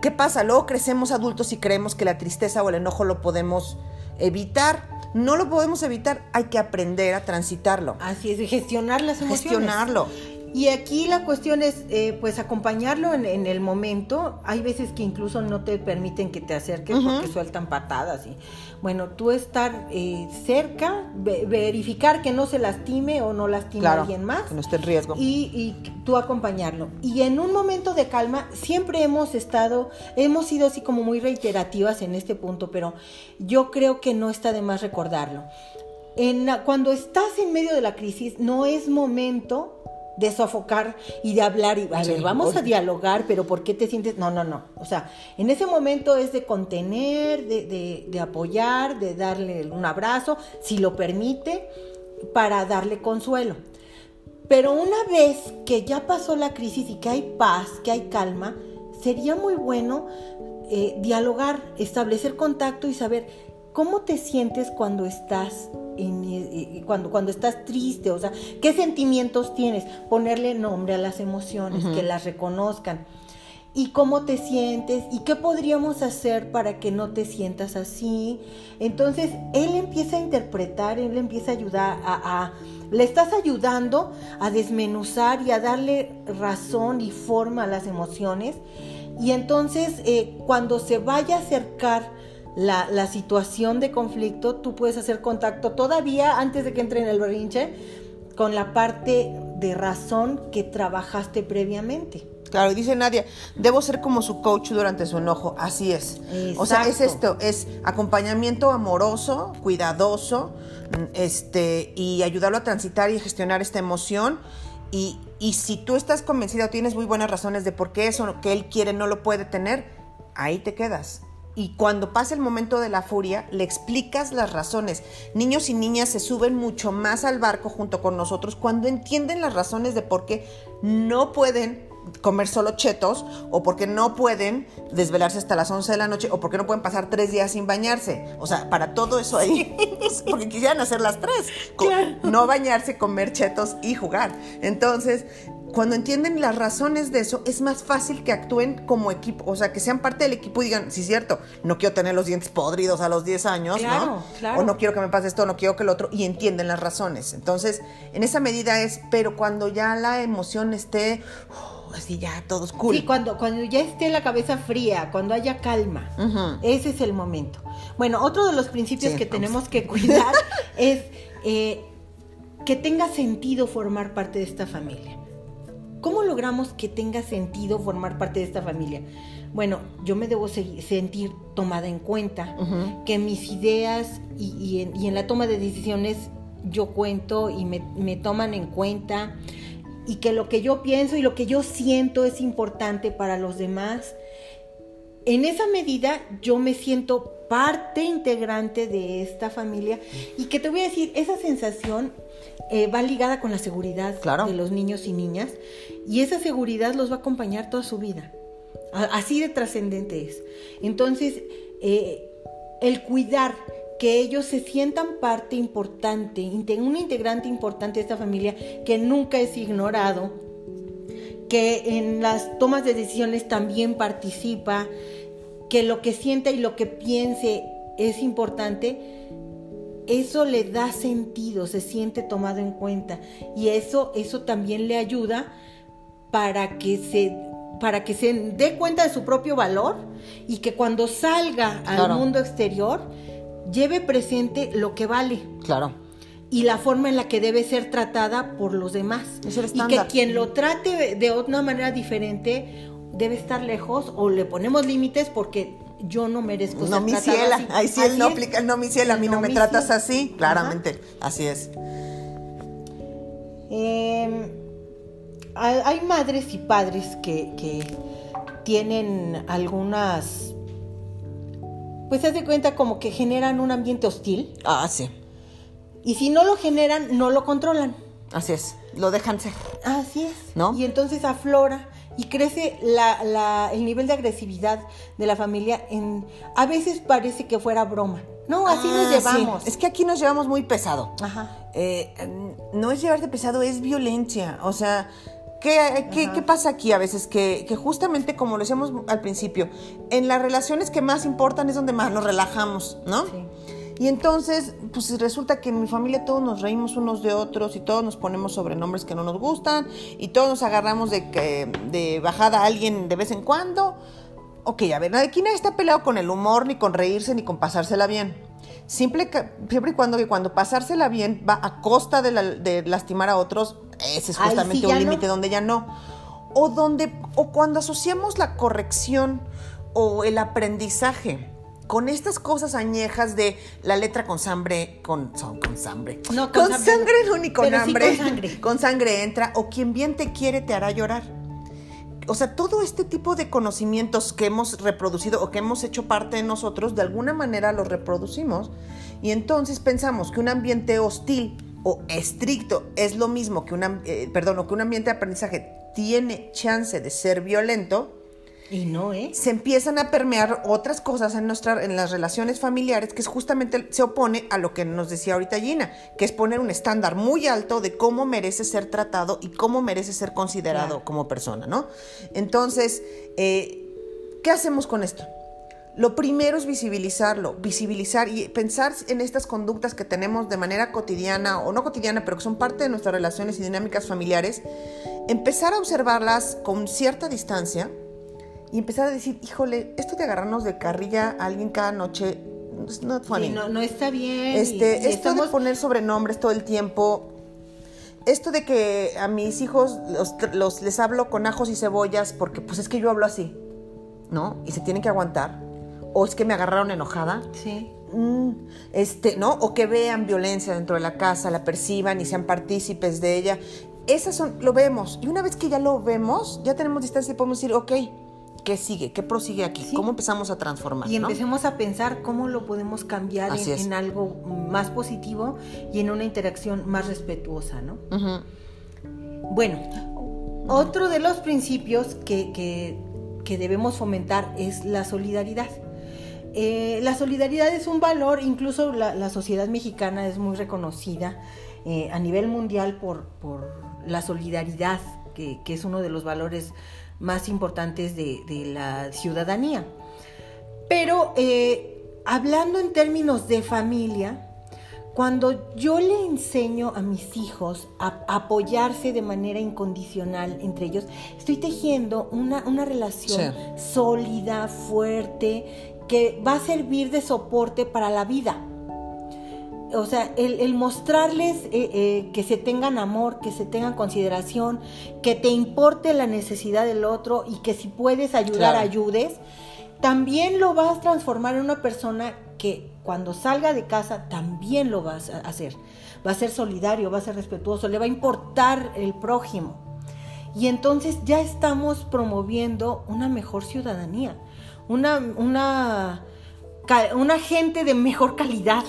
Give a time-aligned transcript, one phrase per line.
[0.00, 0.44] ¿qué pasa?
[0.44, 3.76] Luego crecemos adultos y creemos que la tristeza o el enojo lo podemos
[4.18, 4.88] evitar.
[5.12, 9.42] No lo podemos evitar, hay que aprender a transitarlo, Así es, gestionar las emociones.
[9.42, 10.08] gestionarlo.
[10.54, 14.38] Y aquí la cuestión es, eh, pues, acompañarlo en, en el momento.
[14.44, 18.24] Hay veces que incluso no te permiten que te acerques porque sueltan patadas.
[18.28, 18.36] Y,
[18.80, 24.02] bueno, tú estar eh, cerca, ve- verificar que no se lastime o no lastime Claro,
[24.02, 24.42] a alguien más.
[24.42, 25.16] que no esté en riesgo.
[25.18, 26.86] Y, y tú acompañarlo.
[27.02, 32.00] Y en un momento de calma, siempre hemos estado, hemos sido así como muy reiterativas
[32.00, 32.94] en este punto, pero
[33.40, 35.42] yo creo que no está de más recordarlo.
[36.16, 39.73] En la- cuando estás en medio de la crisis, no es momento
[40.16, 43.74] de sofocar y de hablar y a Sí, ver, vamos a dialogar, pero ¿por qué
[43.74, 44.16] te sientes?
[44.16, 44.62] No, no, no.
[44.76, 49.84] O sea, en ese momento es de contener, de, de- de apoyar, de darle un
[49.84, 51.68] abrazo, si lo permite,
[52.32, 53.56] para darle consuelo.
[54.48, 58.56] Pero una vez que ya pasó la crisis y que hay paz, que hay calma,
[59.02, 60.06] sería muy bueno
[60.70, 63.26] eh, dialogar, establecer contacto y saber
[63.74, 65.68] cómo te sientes cuando estás
[65.98, 66.48] en, eh,
[66.78, 71.84] eh, cuando, cuando estás triste, o sea, qué sentimientos tienes, ponerle nombre a las emociones,
[71.84, 73.04] que las reconozcan.
[73.76, 78.38] Y cómo te sientes y qué podríamos hacer para que no te sientas así.
[78.78, 82.52] Entonces, él empieza a interpretar, él empieza a ayudar a, a-
[82.92, 88.54] le estás ayudando a desmenuzar y a darle razón y forma a las emociones.
[89.20, 92.08] Y entonces, eh, cuando se vaya a acercar
[92.56, 97.08] la, la situación de conflicto, tú puedes hacer contacto todavía antes de que entre en
[97.08, 97.74] el berrinche
[98.36, 102.28] con la parte de razón que trabajaste previamente.
[102.50, 103.24] Claro, y dice Nadia,
[103.56, 105.56] debo ser como su coach durante su enojo.
[105.58, 106.20] Así es.
[106.56, 110.52] O sea, es esto, es acompañamiento amoroso, cuidadoso,
[110.96, 114.38] mm, este, y ayudarlo a transitar y gestionar esta emoción.
[114.92, 118.36] Y, y si tú estás convencida o tienes muy buenas razones de por qué eso
[118.40, 119.86] que él quiere no lo puede tener,
[120.36, 121.22] ahí te quedas.
[121.54, 125.02] Y cuando pasa el momento de la furia, le explicas las razones.
[125.34, 129.54] Niños y niñas se suben mucho más al barco junto con nosotros cuando entienden las
[129.54, 130.46] razones de por qué
[130.82, 131.88] no pueden
[132.20, 136.40] comer solo chetos o porque no pueden desvelarse hasta las 11 de la noche o
[136.40, 138.36] porque no pueden pasar tres días sin bañarse.
[138.38, 139.76] O sea, para todo eso ahí,
[140.30, 141.48] porque quisieran hacer las tres.
[142.22, 144.32] No bañarse, comer chetos y jugar.
[144.60, 145.24] Entonces,
[145.74, 149.72] cuando entienden las razones de eso, es más fácil que actúen como equipo, o sea,
[149.72, 152.48] que sean parte del equipo y digan, sí, es cierto, no quiero tener los dientes
[152.48, 154.24] podridos a los 10 años, ¿no?
[154.56, 156.80] O no quiero que me pase esto, no quiero que lo otro, y entienden las
[156.80, 157.34] razones.
[157.34, 162.72] Entonces, en esa medida es, pero cuando ya la emoción esté, oh, así ya, todos
[162.72, 162.96] cool.
[162.96, 166.10] Sí, cuando, cuando ya esté la cabeza fría, cuando haya calma,
[166.62, 167.60] ese es el momento.
[167.98, 170.34] Bueno, otro de los principios que tenemos que cuidar
[170.76, 171.02] es
[171.44, 171.84] eh,
[172.64, 175.23] que tenga sentido formar parte de esta familia.
[176.04, 179.00] ¿Cómo logramos que tenga sentido formar parte de esta familia?
[179.54, 182.58] Bueno, yo me debo sentir tomada en cuenta,
[183.06, 186.28] que mis ideas y, en, la toma de decisiones
[186.62, 189.34] yo cuento y me, toman en cuenta
[190.06, 193.56] y que lo que yo pienso y lo que yo siento es importante para los
[193.56, 194.14] demás.
[195.24, 200.00] En esa medida yo me siento parte integrante de esta familia
[200.36, 202.12] y que te voy a decir, esa sensación
[202.70, 204.14] eh, va ligada con la seguridad
[204.46, 205.48] de los niños y niñas
[206.06, 208.32] y esa seguridad los va a acompañar toda su vida.
[208.92, 210.42] Así de trascendente es.
[210.80, 211.42] Entonces,
[211.82, 212.30] eh,
[212.80, 213.54] el cuidar
[213.98, 219.56] que ellos se sientan parte importante, un integrante importante de esta familia que nunca es
[219.56, 220.32] ignorado,
[221.48, 224.86] que en las tomas de decisiones también participa,
[225.70, 227.64] que lo que sienta y lo que piense
[227.98, 228.98] es importante,
[230.06, 233.20] eso le da sentido, se siente tomado en cuenta
[233.56, 235.52] y eso eso también le ayuda
[236.34, 237.32] para que se
[237.78, 239.94] para que se dé cuenta de su propio valor
[240.48, 243.02] y que cuando salga al mundo exterior
[243.70, 245.44] lleve presente lo que vale.
[245.62, 245.92] Claro.
[246.50, 249.22] Y la forma en la que debe ser tratada por los demás.
[249.44, 254.84] y que quien lo trate de una manera diferente debe estar lejos o le ponemos
[254.84, 257.64] límites porque yo no merezco no, mi ciela.
[257.70, 259.14] Ahí sí él no aplica el no, mi ciela.
[259.14, 260.34] A mí no, me tratas así.
[260.36, 261.00] Claramente.
[261.20, 261.70] Así es.
[263.70, 264.63] Em,
[265.54, 267.84] hay madres y padres que,
[268.64, 270.54] tienen algunas.
[272.08, 274.58] Pues se de cuenta como que generan un ambiente hostil.
[274.64, 275.10] Ah, sí.
[276.02, 277.94] Y si no lo generan, no lo controlan.
[278.32, 278.76] Así es.
[278.96, 279.52] Lo dejan ser.
[279.84, 280.34] Así es.
[280.54, 280.74] ¿No?
[280.74, 284.80] Y entonces aflora y crece la, el nivel de agresividad
[285.18, 285.86] de la familia.
[285.90, 286.26] En,
[286.56, 288.22] a veces parece que fuera broma.
[288.48, 289.66] No, así nos ah, llevamos.
[289.66, 291.14] Es que aquí nos llevamos muy pesado.
[291.22, 291.68] Ajá.
[291.72, 292.14] Eh,
[292.72, 294.58] no es llevarte pesado, es violencia.
[294.62, 295.10] O sea,
[295.64, 297.26] ¿Qué, qué, pasa aquí a veces?
[297.26, 299.70] Que, que, justamente como lo decíamos al principio,
[300.10, 303.24] en las relaciones que más importan es donde más nos relajamos, ¿no?
[303.24, 303.46] Sí.
[303.98, 307.80] Y entonces, pues resulta que en mi familia todos nos reímos unos de otros y
[307.80, 309.88] todos nos ponemos sobrenombres que no nos gustan
[310.18, 313.94] y todos nos agarramos de, que, de bajada a alguien de vez en cuando.
[314.64, 317.56] Ok, a ver, aquí nadie está peleado con el humor, ni con reírse, ni con
[317.56, 318.34] pasársela bien.
[318.86, 319.30] Simple,
[319.68, 323.76] siempre y cuando que cuando pasársela bien va a costa de, lastimar a otros,
[324.14, 325.86] ese es justamente un límite donde ya no.
[326.54, 329.40] O, donde, o cuando asociamos la corrección
[329.94, 331.50] o el aprendizaje
[331.86, 336.20] con estas cosas añejas de la letra con sangre, con, con sangre.
[336.32, 338.16] No, con, sangre, no, ni con hambre.
[338.16, 338.60] con sangre.
[338.60, 341.22] Con sangre entra, o quien bien te quiere te hará llorar.
[342.26, 346.36] O sea, todo este tipo de conocimientos que hemos reproducido o que hemos hecho parte
[346.36, 348.70] de nosotros, de alguna manera los reproducimos.
[349.22, 354.30] Y entonces pensamos que un ambiente hostil o estricto es lo mismo que un, eh,
[354.32, 358.23] perdón, que un ambiente de aprendizaje tiene chance de ser violento
[358.70, 359.30] y no, ¿eh?
[359.34, 363.88] Se empiezan a permear otras cosas en, nuestra, en las relaciones familiares que es justamente
[363.90, 367.46] se opone a lo que nos decía ahorita Gina, que es poner un estándar muy
[367.46, 371.88] alto de cómo merece ser tratado y cómo merece ser considerado como persona, ¿no?
[372.32, 373.02] Entonces,
[373.36, 375.24] eh, ¿qué hacemos con esto?
[375.96, 381.60] Lo primero es visibilizarlo, visibilizar y pensar en estas conductas que tenemos de manera cotidiana
[381.60, 384.62] o no cotidiana, pero que son parte de nuestras relaciones y dinámicas familiares,
[385.28, 387.90] empezar a observarlas con cierta distancia
[388.74, 392.40] y empezar a decir, híjole, esto de agarrarnos de carrilla a alguien cada noche,
[393.02, 394.56] no, no, está bien.
[394.56, 397.28] Este, esto de poner sobrenombres todo el tiempo,
[398.26, 400.00] esto de que a mis hijos
[400.54, 403.56] los, les hablo con ajos y cebollas porque pues es que yo hablo así,
[404.32, 404.56] ¿no?
[404.66, 405.62] Y se tienen que aguantar.
[406.12, 407.44] O es que me agarraron enojada.
[407.52, 407.92] Sí.
[408.12, 408.54] Mm,
[408.92, 409.52] este, ¿no?
[409.52, 413.56] O que vean violencia dentro de la casa, la perciban y sean partícipes de ella.
[414.08, 415.20] Esas son, lo vemos.
[415.22, 417.92] Y una vez que ya lo vemos, ya tenemos distancia y podemos decir, ok,
[418.64, 419.12] ¿qué sigue?
[419.12, 419.86] ¿Qué prosigue aquí?
[419.94, 421.10] ¿Cómo empezamos a transformar?
[421.10, 425.56] Y empecemos a pensar cómo lo podemos cambiar en, algo más positivo
[425.92, 427.98] y en una interacción más respetuosa, ¿no?
[429.50, 429.78] Bueno,
[430.66, 432.96] otro de los principios que,
[433.46, 435.68] debemos fomentar es la solidaridad.
[436.56, 441.40] Eh, la solidaridad es un valor, incluso la, sociedad mexicana es muy reconocida
[441.84, 443.28] eh, a nivel mundial por,
[444.06, 445.00] la solidaridad,
[445.34, 446.72] que, es uno de los valores
[447.20, 449.84] más importantes de, la ciudadanía.
[450.88, 454.50] Pero eh, hablando en términos de familia,
[455.14, 461.04] cuando yo le enseño a mis hijos a apoyarse de manera incondicional entre ellos,
[461.38, 468.56] estoy tejiendo una, relación sólida, fuerte, que va a servir de soporte para la vida.
[469.96, 474.80] O sea, el, mostrarles eh, eh, que se tengan amor, que se tengan consideración,
[475.22, 479.34] que te importe la necesidad del otro y que si puedes ayudar, ayudes,
[480.00, 485.02] también lo vas a transformar en una persona que cuando salga de casa también lo
[485.02, 485.74] vas a hacer.
[486.26, 489.98] Va a ser solidario, va a ser respetuoso, le va a importar el prójimo.
[490.54, 494.36] Y entonces ya estamos promoviendo una mejor ciudadanía,
[494.88, 496.24] una, una,
[497.14, 498.84] una gente de mejor calidad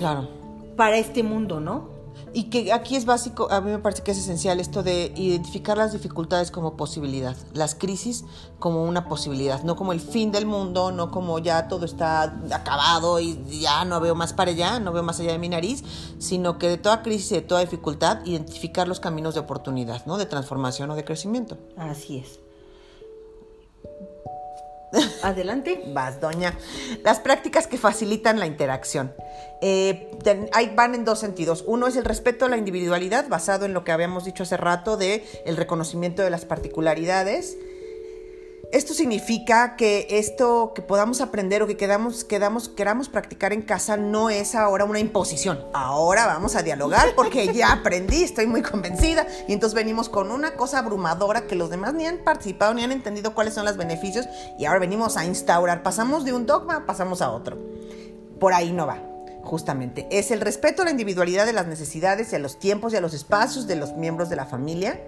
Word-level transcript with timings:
para 0.76 0.98
este 0.98 1.24
mundo, 1.24 1.60
¿no? 1.60 1.96
Y 2.34 2.44
que 2.44 2.72
aquí 2.74 2.96
es 2.96 3.06
básico, 3.06 3.50
a 3.52 3.62
mí 3.62 3.72
me 3.72 3.80
parece 3.80 4.04
que 4.04 4.12
es 4.12 4.18
esencial 4.18 4.60
esto 4.60 4.84
de 4.84 5.14
identificar 5.16 5.78
las 5.78 5.94
dificultades 5.94 6.52
como 6.52 6.76
posibilidad, 6.76 7.36
las 7.54 7.76
crisis 7.76 8.26
como 8.60 8.84
una 8.84 9.08
posibilidad, 9.08 9.64
no 9.64 9.76
como 9.76 9.94
el 9.94 10.00
fin 10.00 10.32
del 10.32 10.46
mundo, 10.46 10.92
no 10.92 11.12
como 11.12 11.40
ya 11.40 11.68
todo 11.68 11.86
está 11.86 12.24
acabado 12.52 13.20
y 13.20 13.42
ya 13.62 13.86
no 13.86 14.00
veo 14.00 14.16
más 14.16 14.34
para 14.34 14.52
allá, 14.52 14.80
no 14.80 14.92
veo 14.92 15.04
más 15.04 15.20
allá 15.20 15.32
de 15.34 15.40
mi 15.40 15.50
nariz, 15.50 15.84
sino 16.18 16.58
que 16.58 16.70
de 16.70 16.78
toda 16.78 17.02
crisis 17.04 17.32
y 17.32 17.36
de 17.36 17.42
toda 17.42 17.62
dificultad 17.62 18.26
identificar 18.26 18.88
los 18.88 19.00
caminos 19.00 19.34
de 19.34 19.42
oportunidad, 19.42 20.06
¿no? 20.06 20.18
De 20.18 20.26
transformación 20.26 20.92
o 20.92 20.96
de 20.96 21.04
crecimiento. 21.04 21.58
Así 21.78 22.18
es. 22.18 22.45
Adelante. 25.24 25.84
Vas, 25.94 26.22
doña. 26.22 26.58
Las 27.04 27.20
prácticas 27.20 27.68
que 27.68 27.78
facilitan 27.78 28.40
la 28.40 28.48
interacción. 28.48 29.14
Eh, 29.62 30.12
van 30.76 30.96
en 30.96 31.06
dos 31.06 31.20
sentidos. 31.20 31.64
Uno 31.68 31.88
es 31.88 31.96
el 31.96 32.06
respeto 32.06 32.46
a 32.46 32.50
la 32.50 32.58
individualidad, 32.58 33.28
basado 33.28 33.66
en 33.66 33.74
lo 33.74 33.84
que 33.84 33.92
habíamos 33.92 34.26
dicho 34.26 34.44
hace 34.44 34.58
rato 34.58 34.98
de 34.98 35.24
el 35.46 35.58
reconocimiento 35.58 36.22
de 36.22 36.30
las 36.30 36.46
particularidades 36.46 37.58
esto 38.72 38.94
significa 38.94 39.76
que 39.76 40.08
esto 40.10 40.74
que 40.74 40.82
podamos 40.82 41.22
aprender 41.22 41.62
o 41.64 41.68
que 41.68 41.78
quedamos, 41.78 42.24
quedamos, 42.24 42.70
queramos 42.70 43.10
practicar 43.10 43.54
en 43.54 43.62
casa 43.62 43.98
no 43.98 44.30
es 44.30 44.56
ahora 44.56 44.86
una 44.86 45.00
imposición. 45.00 45.64
Ahora 45.74 46.26
vamos 46.26 46.56
a 46.56 46.64
dialogar 46.64 47.16
porque 47.16 47.48
ya 47.54 47.72
aprendí, 47.72 48.24
estoy 48.24 48.48
muy 48.48 48.62
convencida 48.62 49.28
y 49.48 49.54
entonces 49.54 49.76
venimos 49.76 50.10
con 50.10 50.32
una 50.32 50.56
cosa 50.56 50.80
abrumadora 50.80 51.48
que 51.48 51.56
los 51.56 51.70
demás 51.70 51.94
ni 51.94 52.06
han 52.06 52.20
participado 52.20 52.74
ni 52.74 52.84
han 52.84 52.92
entendido 52.92 53.34
cuáles 53.34 53.54
son 53.54 53.66
los 53.66 53.78
beneficios 53.78 54.28
y 54.58 54.66
ahora 54.66 54.80
venimos 54.80 55.18
a 55.18 55.26
instaurar. 55.26 55.84
Pasamos 55.84 56.26
de 56.26 56.34
un 56.34 56.46
dogma, 56.46 56.86
pasamos 56.86 57.22
a 57.22 57.32
otro. 57.32 57.58
Por 58.40 58.54
ahí 58.54 58.72
no 58.74 58.88
va 58.88 59.02
justamente. 59.44 60.08
Es 60.10 60.32
el 60.32 60.42
respeto 60.42 60.82
a 60.82 60.86
la 60.86 60.92
individualidad 60.92 61.46
de 61.46 61.54
las 61.54 61.68
necesidades 61.68 62.34
y 62.34 62.36
a 62.36 62.40
los 62.40 62.60
tiempos 62.60 62.94
y 62.94 62.98
a 62.98 63.02
los 63.02 63.14
espacios 63.14 63.68
de 63.68 63.76
los 63.76 63.94
miembros 63.94 64.30
de 64.30 64.36
la 64.36 64.46
familia 64.46 65.00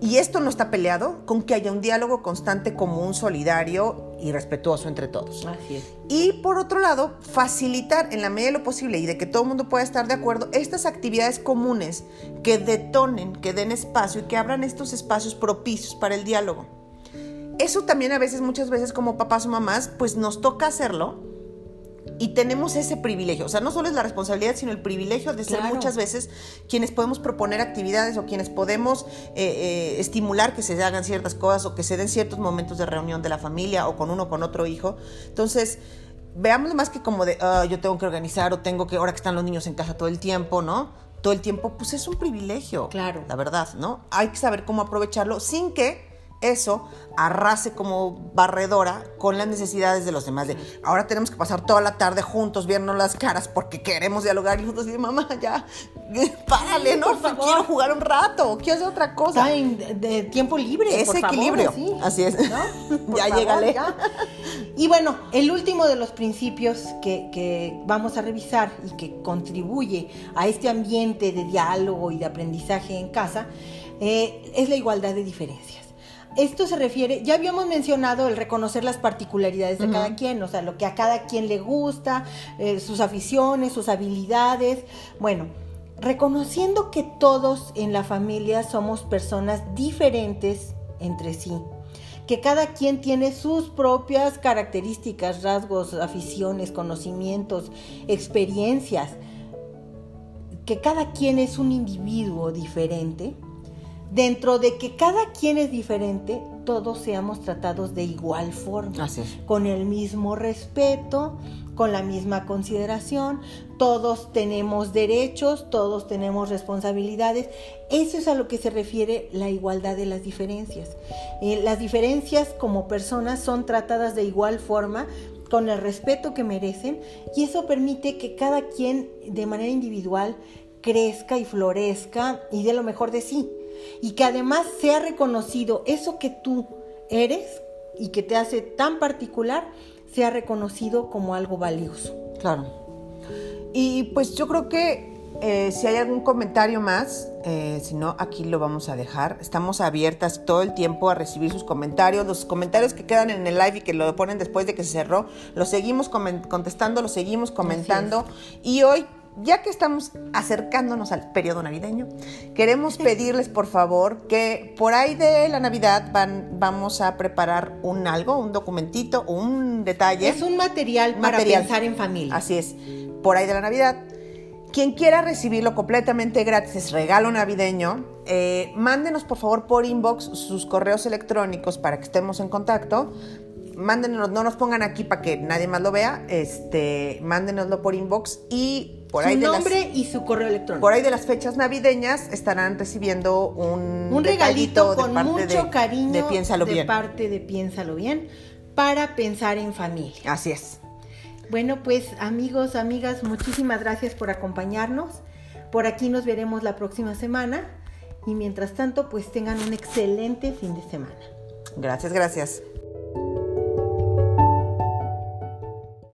y 0.00 0.18
esto 0.18 0.40
no 0.40 0.50
está 0.50 0.70
peleado 0.70 1.24
con 1.24 1.42
que 1.42 1.54
haya 1.54 1.72
un 1.72 1.80
diálogo 1.80 2.22
constante 2.22 2.74
común, 2.74 3.14
solidario 3.14 4.14
y 4.20 4.32
respetuoso 4.32 4.88
entre 4.88 5.08
todos. 5.08 5.46
Así 5.46 5.76
es. 5.76 5.84
Y 6.08 6.34
por 6.42 6.58
otro 6.58 6.80
lado, 6.80 7.14
facilitar 7.20 8.12
en 8.12 8.22
la 8.22 8.28
medida 8.28 8.52
de 8.52 8.58
lo 8.58 8.62
posible 8.62 8.98
y 8.98 9.06
de 9.06 9.16
que 9.16 9.26
todo 9.26 9.42
el 9.42 9.48
mundo 9.48 9.68
pueda 9.68 9.84
estar 9.84 10.06
de 10.06 10.14
acuerdo 10.14 10.48
estas 10.52 10.86
actividades 10.86 11.38
comunes 11.38 12.04
que 12.42 12.58
detonen, 12.58 13.34
que 13.34 13.52
den 13.52 13.72
espacio 13.72 14.22
y 14.22 14.24
que 14.24 14.36
abran 14.36 14.64
estos 14.64 14.92
espacios 14.92 15.34
propicios 15.34 15.94
para 15.94 16.14
el 16.14 16.24
diálogo. 16.24 16.66
Eso 17.58 17.84
también 17.84 18.12
a 18.12 18.18
veces, 18.18 18.42
muchas 18.42 18.68
veces 18.68 18.92
como 18.92 19.16
papás 19.16 19.46
o 19.46 19.48
mamás, 19.48 19.90
pues 19.98 20.16
nos 20.16 20.42
toca 20.42 20.66
hacerlo 20.66 21.35
y 22.18 22.28
tenemos 22.28 22.76
ese 22.76 22.96
privilegio, 22.96 23.46
o 23.46 23.48
sea, 23.48 23.60
no 23.60 23.70
solo 23.70 23.88
es 23.88 23.94
la 23.94 24.02
responsabilidad, 24.02 24.56
sino 24.56 24.72
el 24.72 24.80
privilegio 24.80 25.34
de 25.34 25.44
ser 25.44 25.62
muchas 25.62 25.96
veces 25.96 26.30
quienes 26.68 26.90
podemos 26.90 27.18
proponer 27.18 27.60
actividades 27.60 28.16
o 28.16 28.24
quienes 28.24 28.48
podemos 28.48 29.06
eh, 29.34 29.34
eh, 29.36 30.00
estimular 30.00 30.54
que 30.54 30.62
se 30.62 30.82
hagan 30.82 31.04
ciertas 31.04 31.34
cosas 31.34 31.66
o 31.66 31.74
que 31.74 31.82
se 31.82 31.96
den 31.96 32.08
ciertos 32.08 32.38
momentos 32.38 32.78
de 32.78 32.86
reunión 32.86 33.22
de 33.22 33.28
la 33.28 33.38
familia 33.38 33.86
o 33.88 33.96
con 33.96 34.10
uno 34.10 34.24
o 34.24 34.28
con 34.28 34.42
otro 34.42 34.66
hijo. 34.66 34.96
Entonces, 35.26 35.78
veámoslo 36.34 36.74
más 36.74 36.90
que 36.90 37.02
como 37.02 37.24
de, 37.24 37.38
ah, 37.40 37.64
yo 37.64 37.80
tengo 37.80 37.98
que 37.98 38.06
organizar 38.06 38.52
o 38.52 38.60
tengo 38.60 38.86
que, 38.86 38.96
ahora 38.96 39.12
que 39.12 39.16
están 39.16 39.34
los 39.34 39.44
niños 39.44 39.66
en 39.66 39.74
casa 39.74 39.96
todo 39.96 40.08
el 40.08 40.18
tiempo, 40.18 40.62
¿no? 40.62 40.92
Todo 41.22 41.32
el 41.32 41.40
tiempo, 41.40 41.76
pues 41.76 41.92
es 41.92 42.06
un 42.08 42.16
privilegio. 42.16 42.88
Claro. 42.88 43.24
La 43.28 43.36
verdad, 43.36 43.74
¿no? 43.74 44.04
Hay 44.10 44.28
que 44.28 44.36
saber 44.36 44.64
cómo 44.64 44.82
aprovecharlo 44.82 45.40
sin 45.40 45.74
que 45.74 46.05
eso 46.40 46.88
arrase 47.16 47.72
como 47.72 48.30
barredora 48.34 49.02
con 49.18 49.38
las 49.38 49.46
necesidades 49.46 50.04
de 50.04 50.12
los 50.12 50.26
demás. 50.26 50.48
De, 50.48 50.56
ahora 50.84 51.06
tenemos 51.06 51.30
que 51.30 51.36
pasar 51.36 51.64
toda 51.64 51.80
la 51.80 51.96
tarde 51.96 52.22
juntos, 52.22 52.66
viéndonos 52.66 52.96
las 52.96 53.16
caras 53.16 53.48
porque 53.48 53.82
queremos 53.82 54.24
dialogar. 54.24 54.60
Y 54.60 54.64
decimos, 54.64 54.98
mamá, 54.98 55.28
ya, 55.40 55.64
párale, 56.46 56.96
¿no? 56.96 57.18
Quiero 57.18 57.64
jugar 57.64 57.92
un 57.92 58.00
rato, 58.00 58.58
quiero 58.58 58.74
hacer 58.74 58.88
otra 58.88 59.14
cosa. 59.14 59.50
Está 59.50 59.94
de 59.94 60.24
tiempo 60.24 60.58
libre. 60.58 61.00
Ese 61.00 61.18
equilibrio. 61.18 61.72
Así 62.02 62.22
es. 62.22 62.36
ya 63.16 63.28
llegale. 63.34 63.74
Y 64.76 64.88
bueno, 64.88 65.16
el 65.32 65.50
último 65.50 65.86
de 65.86 65.96
los 65.96 66.10
principios 66.10 66.84
que, 67.02 67.80
vamos 67.86 68.16
a 68.18 68.22
revisar 68.22 68.70
y 68.84 68.96
que 68.96 69.22
contribuye 69.22 70.10
a 70.34 70.46
este 70.46 70.68
ambiente 70.68 71.32
de 71.32 71.44
diálogo 71.44 72.10
y 72.10 72.18
de 72.18 72.26
aprendizaje 72.26 72.98
en 72.98 73.08
casa 73.08 73.46
eh, 74.00 74.52
es 74.54 74.68
la 74.68 74.76
igualdad 74.76 75.14
de 75.14 75.24
diferencias 75.24 75.85
esto 76.36 76.66
se 76.66 76.76
refiere, 76.76 77.22
ya 77.22 77.34
habíamos 77.34 77.66
mencionado 77.66 78.28
el 78.28 78.36
reconocer 78.36 78.84
las 78.84 78.98
particularidades 78.98 79.78
de 79.78 79.90
cada 79.90 80.16
quien, 80.16 80.42
o 80.42 80.48
sea, 80.48 80.62
lo 80.62 80.76
que 80.76 80.86
a 80.86 80.94
cada 80.94 81.26
quien 81.26 81.48
le 81.48 81.58
gusta, 81.58 82.24
eh, 82.58 82.80
sus 82.80 83.00
aficiones, 83.00 83.72
sus 83.72 83.88
habilidades. 83.88 84.84
Bueno, 85.18 85.46
reconociendo 85.98 86.90
que 86.90 87.02
todos 87.02 87.72
en 87.74 87.92
la 87.92 88.04
familia 88.04 88.62
somos 88.62 89.02
personas 89.02 89.62
diferentes 89.74 90.74
entre 91.00 91.34
sí, 91.34 91.52
que 92.26 92.40
cada 92.40 92.74
quien 92.74 93.00
tiene 93.00 93.32
sus 93.32 93.70
propias 93.70 94.38
características, 94.38 95.42
rasgos, 95.42 95.94
aficiones, 95.94 96.70
conocimientos, 96.70 97.70
experiencias, 98.08 99.10
que 100.66 100.80
cada 100.80 101.12
quien 101.12 101.38
es 101.38 101.58
un 101.58 101.70
individuo 101.72 102.50
diferente 102.50 103.34
dentro 104.16 104.58
de 104.58 104.78
que 104.78 104.96
cada 104.96 105.30
quien 105.38 105.58
es 105.58 105.70
diferente, 105.70 106.40
todos 106.64 107.00
seamos 107.00 107.42
tratados 107.42 107.94
de 107.94 108.02
igual 108.02 108.50
forma, 108.50 109.06
con 109.44 109.66
el 109.66 109.84
mismo 109.84 110.34
respeto, 110.34 111.36
con 111.74 111.92
la 111.92 112.02
misma 112.02 112.46
consideración, 112.46 113.42
todos 113.78 114.32
tenemos 114.32 114.94
derechos, 114.94 115.68
todos 115.68 116.08
tenemos 116.08 116.48
responsabilidades. 116.48 117.50
Eso 117.90 118.16
es 118.16 118.26
a 118.26 118.34
lo 118.34 118.48
que 118.48 118.56
se 118.56 118.70
refiere 118.70 119.28
la 119.32 119.50
igualdad 119.50 119.96
de 119.96 120.06
las 120.06 120.22
diferencias. 120.22 120.96
Eh, 121.42 121.60
las 121.62 121.78
diferencias 121.78 122.54
como 122.58 122.88
personas 122.88 123.40
son 123.40 123.66
tratadas 123.66 124.14
de 124.14 124.24
igual 124.24 124.60
forma, 124.60 125.06
con 125.50 125.68
el 125.68 125.78
respeto 125.78 126.32
que 126.32 126.42
merecen, 126.42 127.00
y 127.36 127.44
eso 127.44 127.66
permite 127.66 128.16
que 128.16 128.34
cada 128.34 128.68
quien 128.70 129.10
de 129.28 129.44
manera 129.44 129.68
individual 129.68 130.36
crezca 130.80 131.38
y 131.38 131.44
florezca 131.44 132.40
y 132.50 132.64
dé 132.64 132.72
lo 132.72 132.82
mejor 132.82 133.10
de 133.10 133.20
sí 133.20 133.50
y 134.00 134.12
que 134.12 134.24
además 134.24 134.66
sea 134.80 135.00
reconocido 135.00 135.82
eso 135.86 136.18
que 136.18 136.30
tú 136.30 136.66
eres 137.10 137.62
y 137.98 138.08
que 138.08 138.22
te 138.22 138.36
hace 138.36 138.60
tan 138.60 138.98
particular, 138.98 139.68
sea 140.12 140.30
reconocido 140.30 141.10
como 141.10 141.34
algo 141.34 141.56
valioso. 141.58 142.14
Claro. 142.40 142.66
Y 143.72 144.04
pues 144.14 144.34
yo 144.34 144.46
creo 144.48 144.68
que 144.68 145.16
eh, 145.42 145.70
si 145.70 145.86
hay 145.86 145.96
algún 145.96 146.20
comentario 146.20 146.80
más, 146.80 147.28
eh, 147.44 147.80
si 147.84 147.94
no, 147.94 148.16
aquí 148.18 148.44
lo 148.44 148.58
vamos 148.58 148.88
a 148.88 148.96
dejar. 148.96 149.36
Estamos 149.40 149.80
abiertas 149.80 150.46
todo 150.46 150.62
el 150.62 150.74
tiempo 150.74 151.10
a 151.10 151.14
recibir 151.14 151.52
sus 151.52 151.64
comentarios. 151.64 152.26
Los 152.26 152.44
comentarios 152.44 152.94
que 152.94 153.04
quedan 153.04 153.30
en 153.30 153.46
el 153.46 153.58
live 153.58 153.78
y 153.78 153.80
que 153.82 153.92
lo 153.92 154.14
ponen 154.16 154.38
después 154.38 154.66
de 154.66 154.74
que 154.74 154.82
se 154.82 154.92
cerró, 154.92 155.26
los 155.54 155.68
seguimos 155.68 156.08
contestando, 156.08 157.02
los 157.02 157.12
seguimos 157.12 157.50
comentando. 157.50 158.24
Y 158.62 158.82
hoy 158.82 159.06
ya 159.42 159.62
que 159.62 159.70
estamos 159.70 160.12
acercándonos 160.32 161.12
al 161.12 161.32
periodo 161.32 161.62
navideño, 161.62 162.08
queremos 162.54 162.96
pedirles 162.96 163.48
por 163.48 163.66
favor 163.66 164.26
que 164.28 164.74
por 164.78 164.94
ahí 164.94 165.14
de 165.14 165.48
la 165.48 165.60
Navidad 165.60 166.10
van, 166.12 166.58
vamos 166.58 167.00
a 167.00 167.16
preparar 167.16 167.78
un 167.82 168.06
algo, 168.06 168.38
un 168.38 168.52
documentito, 168.52 169.22
un 169.22 169.84
detalle. 169.84 170.28
Es 170.28 170.42
un 170.42 170.56
material 170.56 171.16
para 171.16 171.38
pensar 171.38 171.82
en 171.84 171.96
familia. 171.96 172.36
Así 172.36 172.56
es, 172.56 172.74
por 173.22 173.36
ahí 173.36 173.46
de 173.46 173.54
la 173.54 173.60
Navidad. 173.60 173.96
Quien 174.72 174.92
quiera 174.92 175.22
recibirlo 175.22 175.74
completamente 175.74 176.44
gratis, 176.44 176.76
es 176.76 176.92
regalo 176.92 177.30
navideño, 177.30 178.04
eh, 178.26 178.72
mándenos 178.74 179.24
por 179.24 179.38
favor 179.38 179.66
por 179.66 179.86
inbox 179.86 180.24
sus 180.24 180.66
correos 180.66 181.06
electrónicos 181.06 181.78
para 181.78 181.98
que 181.98 182.04
estemos 182.04 182.40
en 182.40 182.48
contacto 182.48 183.12
mándenos, 183.76 184.30
no 184.30 184.42
nos 184.42 184.56
pongan 184.56 184.82
aquí 184.82 185.04
para 185.04 185.22
que 185.22 185.36
nadie 185.36 185.68
más 185.68 185.82
lo 185.82 185.92
vea, 185.92 186.24
este, 186.28 187.20
mándenoslo 187.22 187.82
por 187.82 187.94
inbox 187.94 188.40
y 188.50 189.05
por 189.16 189.22
su 189.22 189.30
ahí 189.30 189.36
de 189.36 189.46
nombre 189.46 189.90
y 189.94 190.04
su 190.04 190.26
correo 190.26 190.48
electrónico. 190.48 190.82
Por 190.82 190.92
ahí 190.92 191.00
de 191.00 191.10
las 191.10 191.24
fechas 191.24 191.56
navideñas 191.56 192.28
estarán 192.32 192.78
recibiendo 192.78 193.48
un, 193.48 194.10
un 194.12 194.22
regalito 194.22 194.94
con 194.94 195.14
mucho 195.14 195.70
cariño 195.70 196.12
de, 196.12 196.22
Piénsalo 196.24 196.66
de 196.66 196.74
bien. 196.74 196.86
parte 196.86 197.30
de 197.30 197.40
Piénsalo 197.40 197.94
bien 197.94 198.28
para 198.74 199.16
pensar 199.16 199.56
en 199.56 199.72
familia. 199.72 200.30
Así 200.30 200.52
es. 200.52 200.80
Bueno, 201.48 201.82
pues 201.82 202.10
amigos, 202.18 202.76
amigas, 202.76 203.22
muchísimas 203.22 203.80
gracias 203.80 204.14
por 204.14 204.28
acompañarnos. 204.28 205.22
Por 205.72 205.86
aquí 205.86 206.10
nos 206.10 206.26
veremos 206.26 206.62
la 206.62 206.76
próxima 206.76 207.14
semana 207.14 207.70
y 208.26 208.34
mientras 208.34 208.74
tanto, 208.74 209.08
pues 209.08 209.32
tengan 209.32 209.58
un 209.62 209.72
excelente 209.72 210.52
fin 210.52 210.74
de 210.74 210.82
semana. 210.90 211.16
Gracias, 211.78 212.12
gracias. 212.12 212.62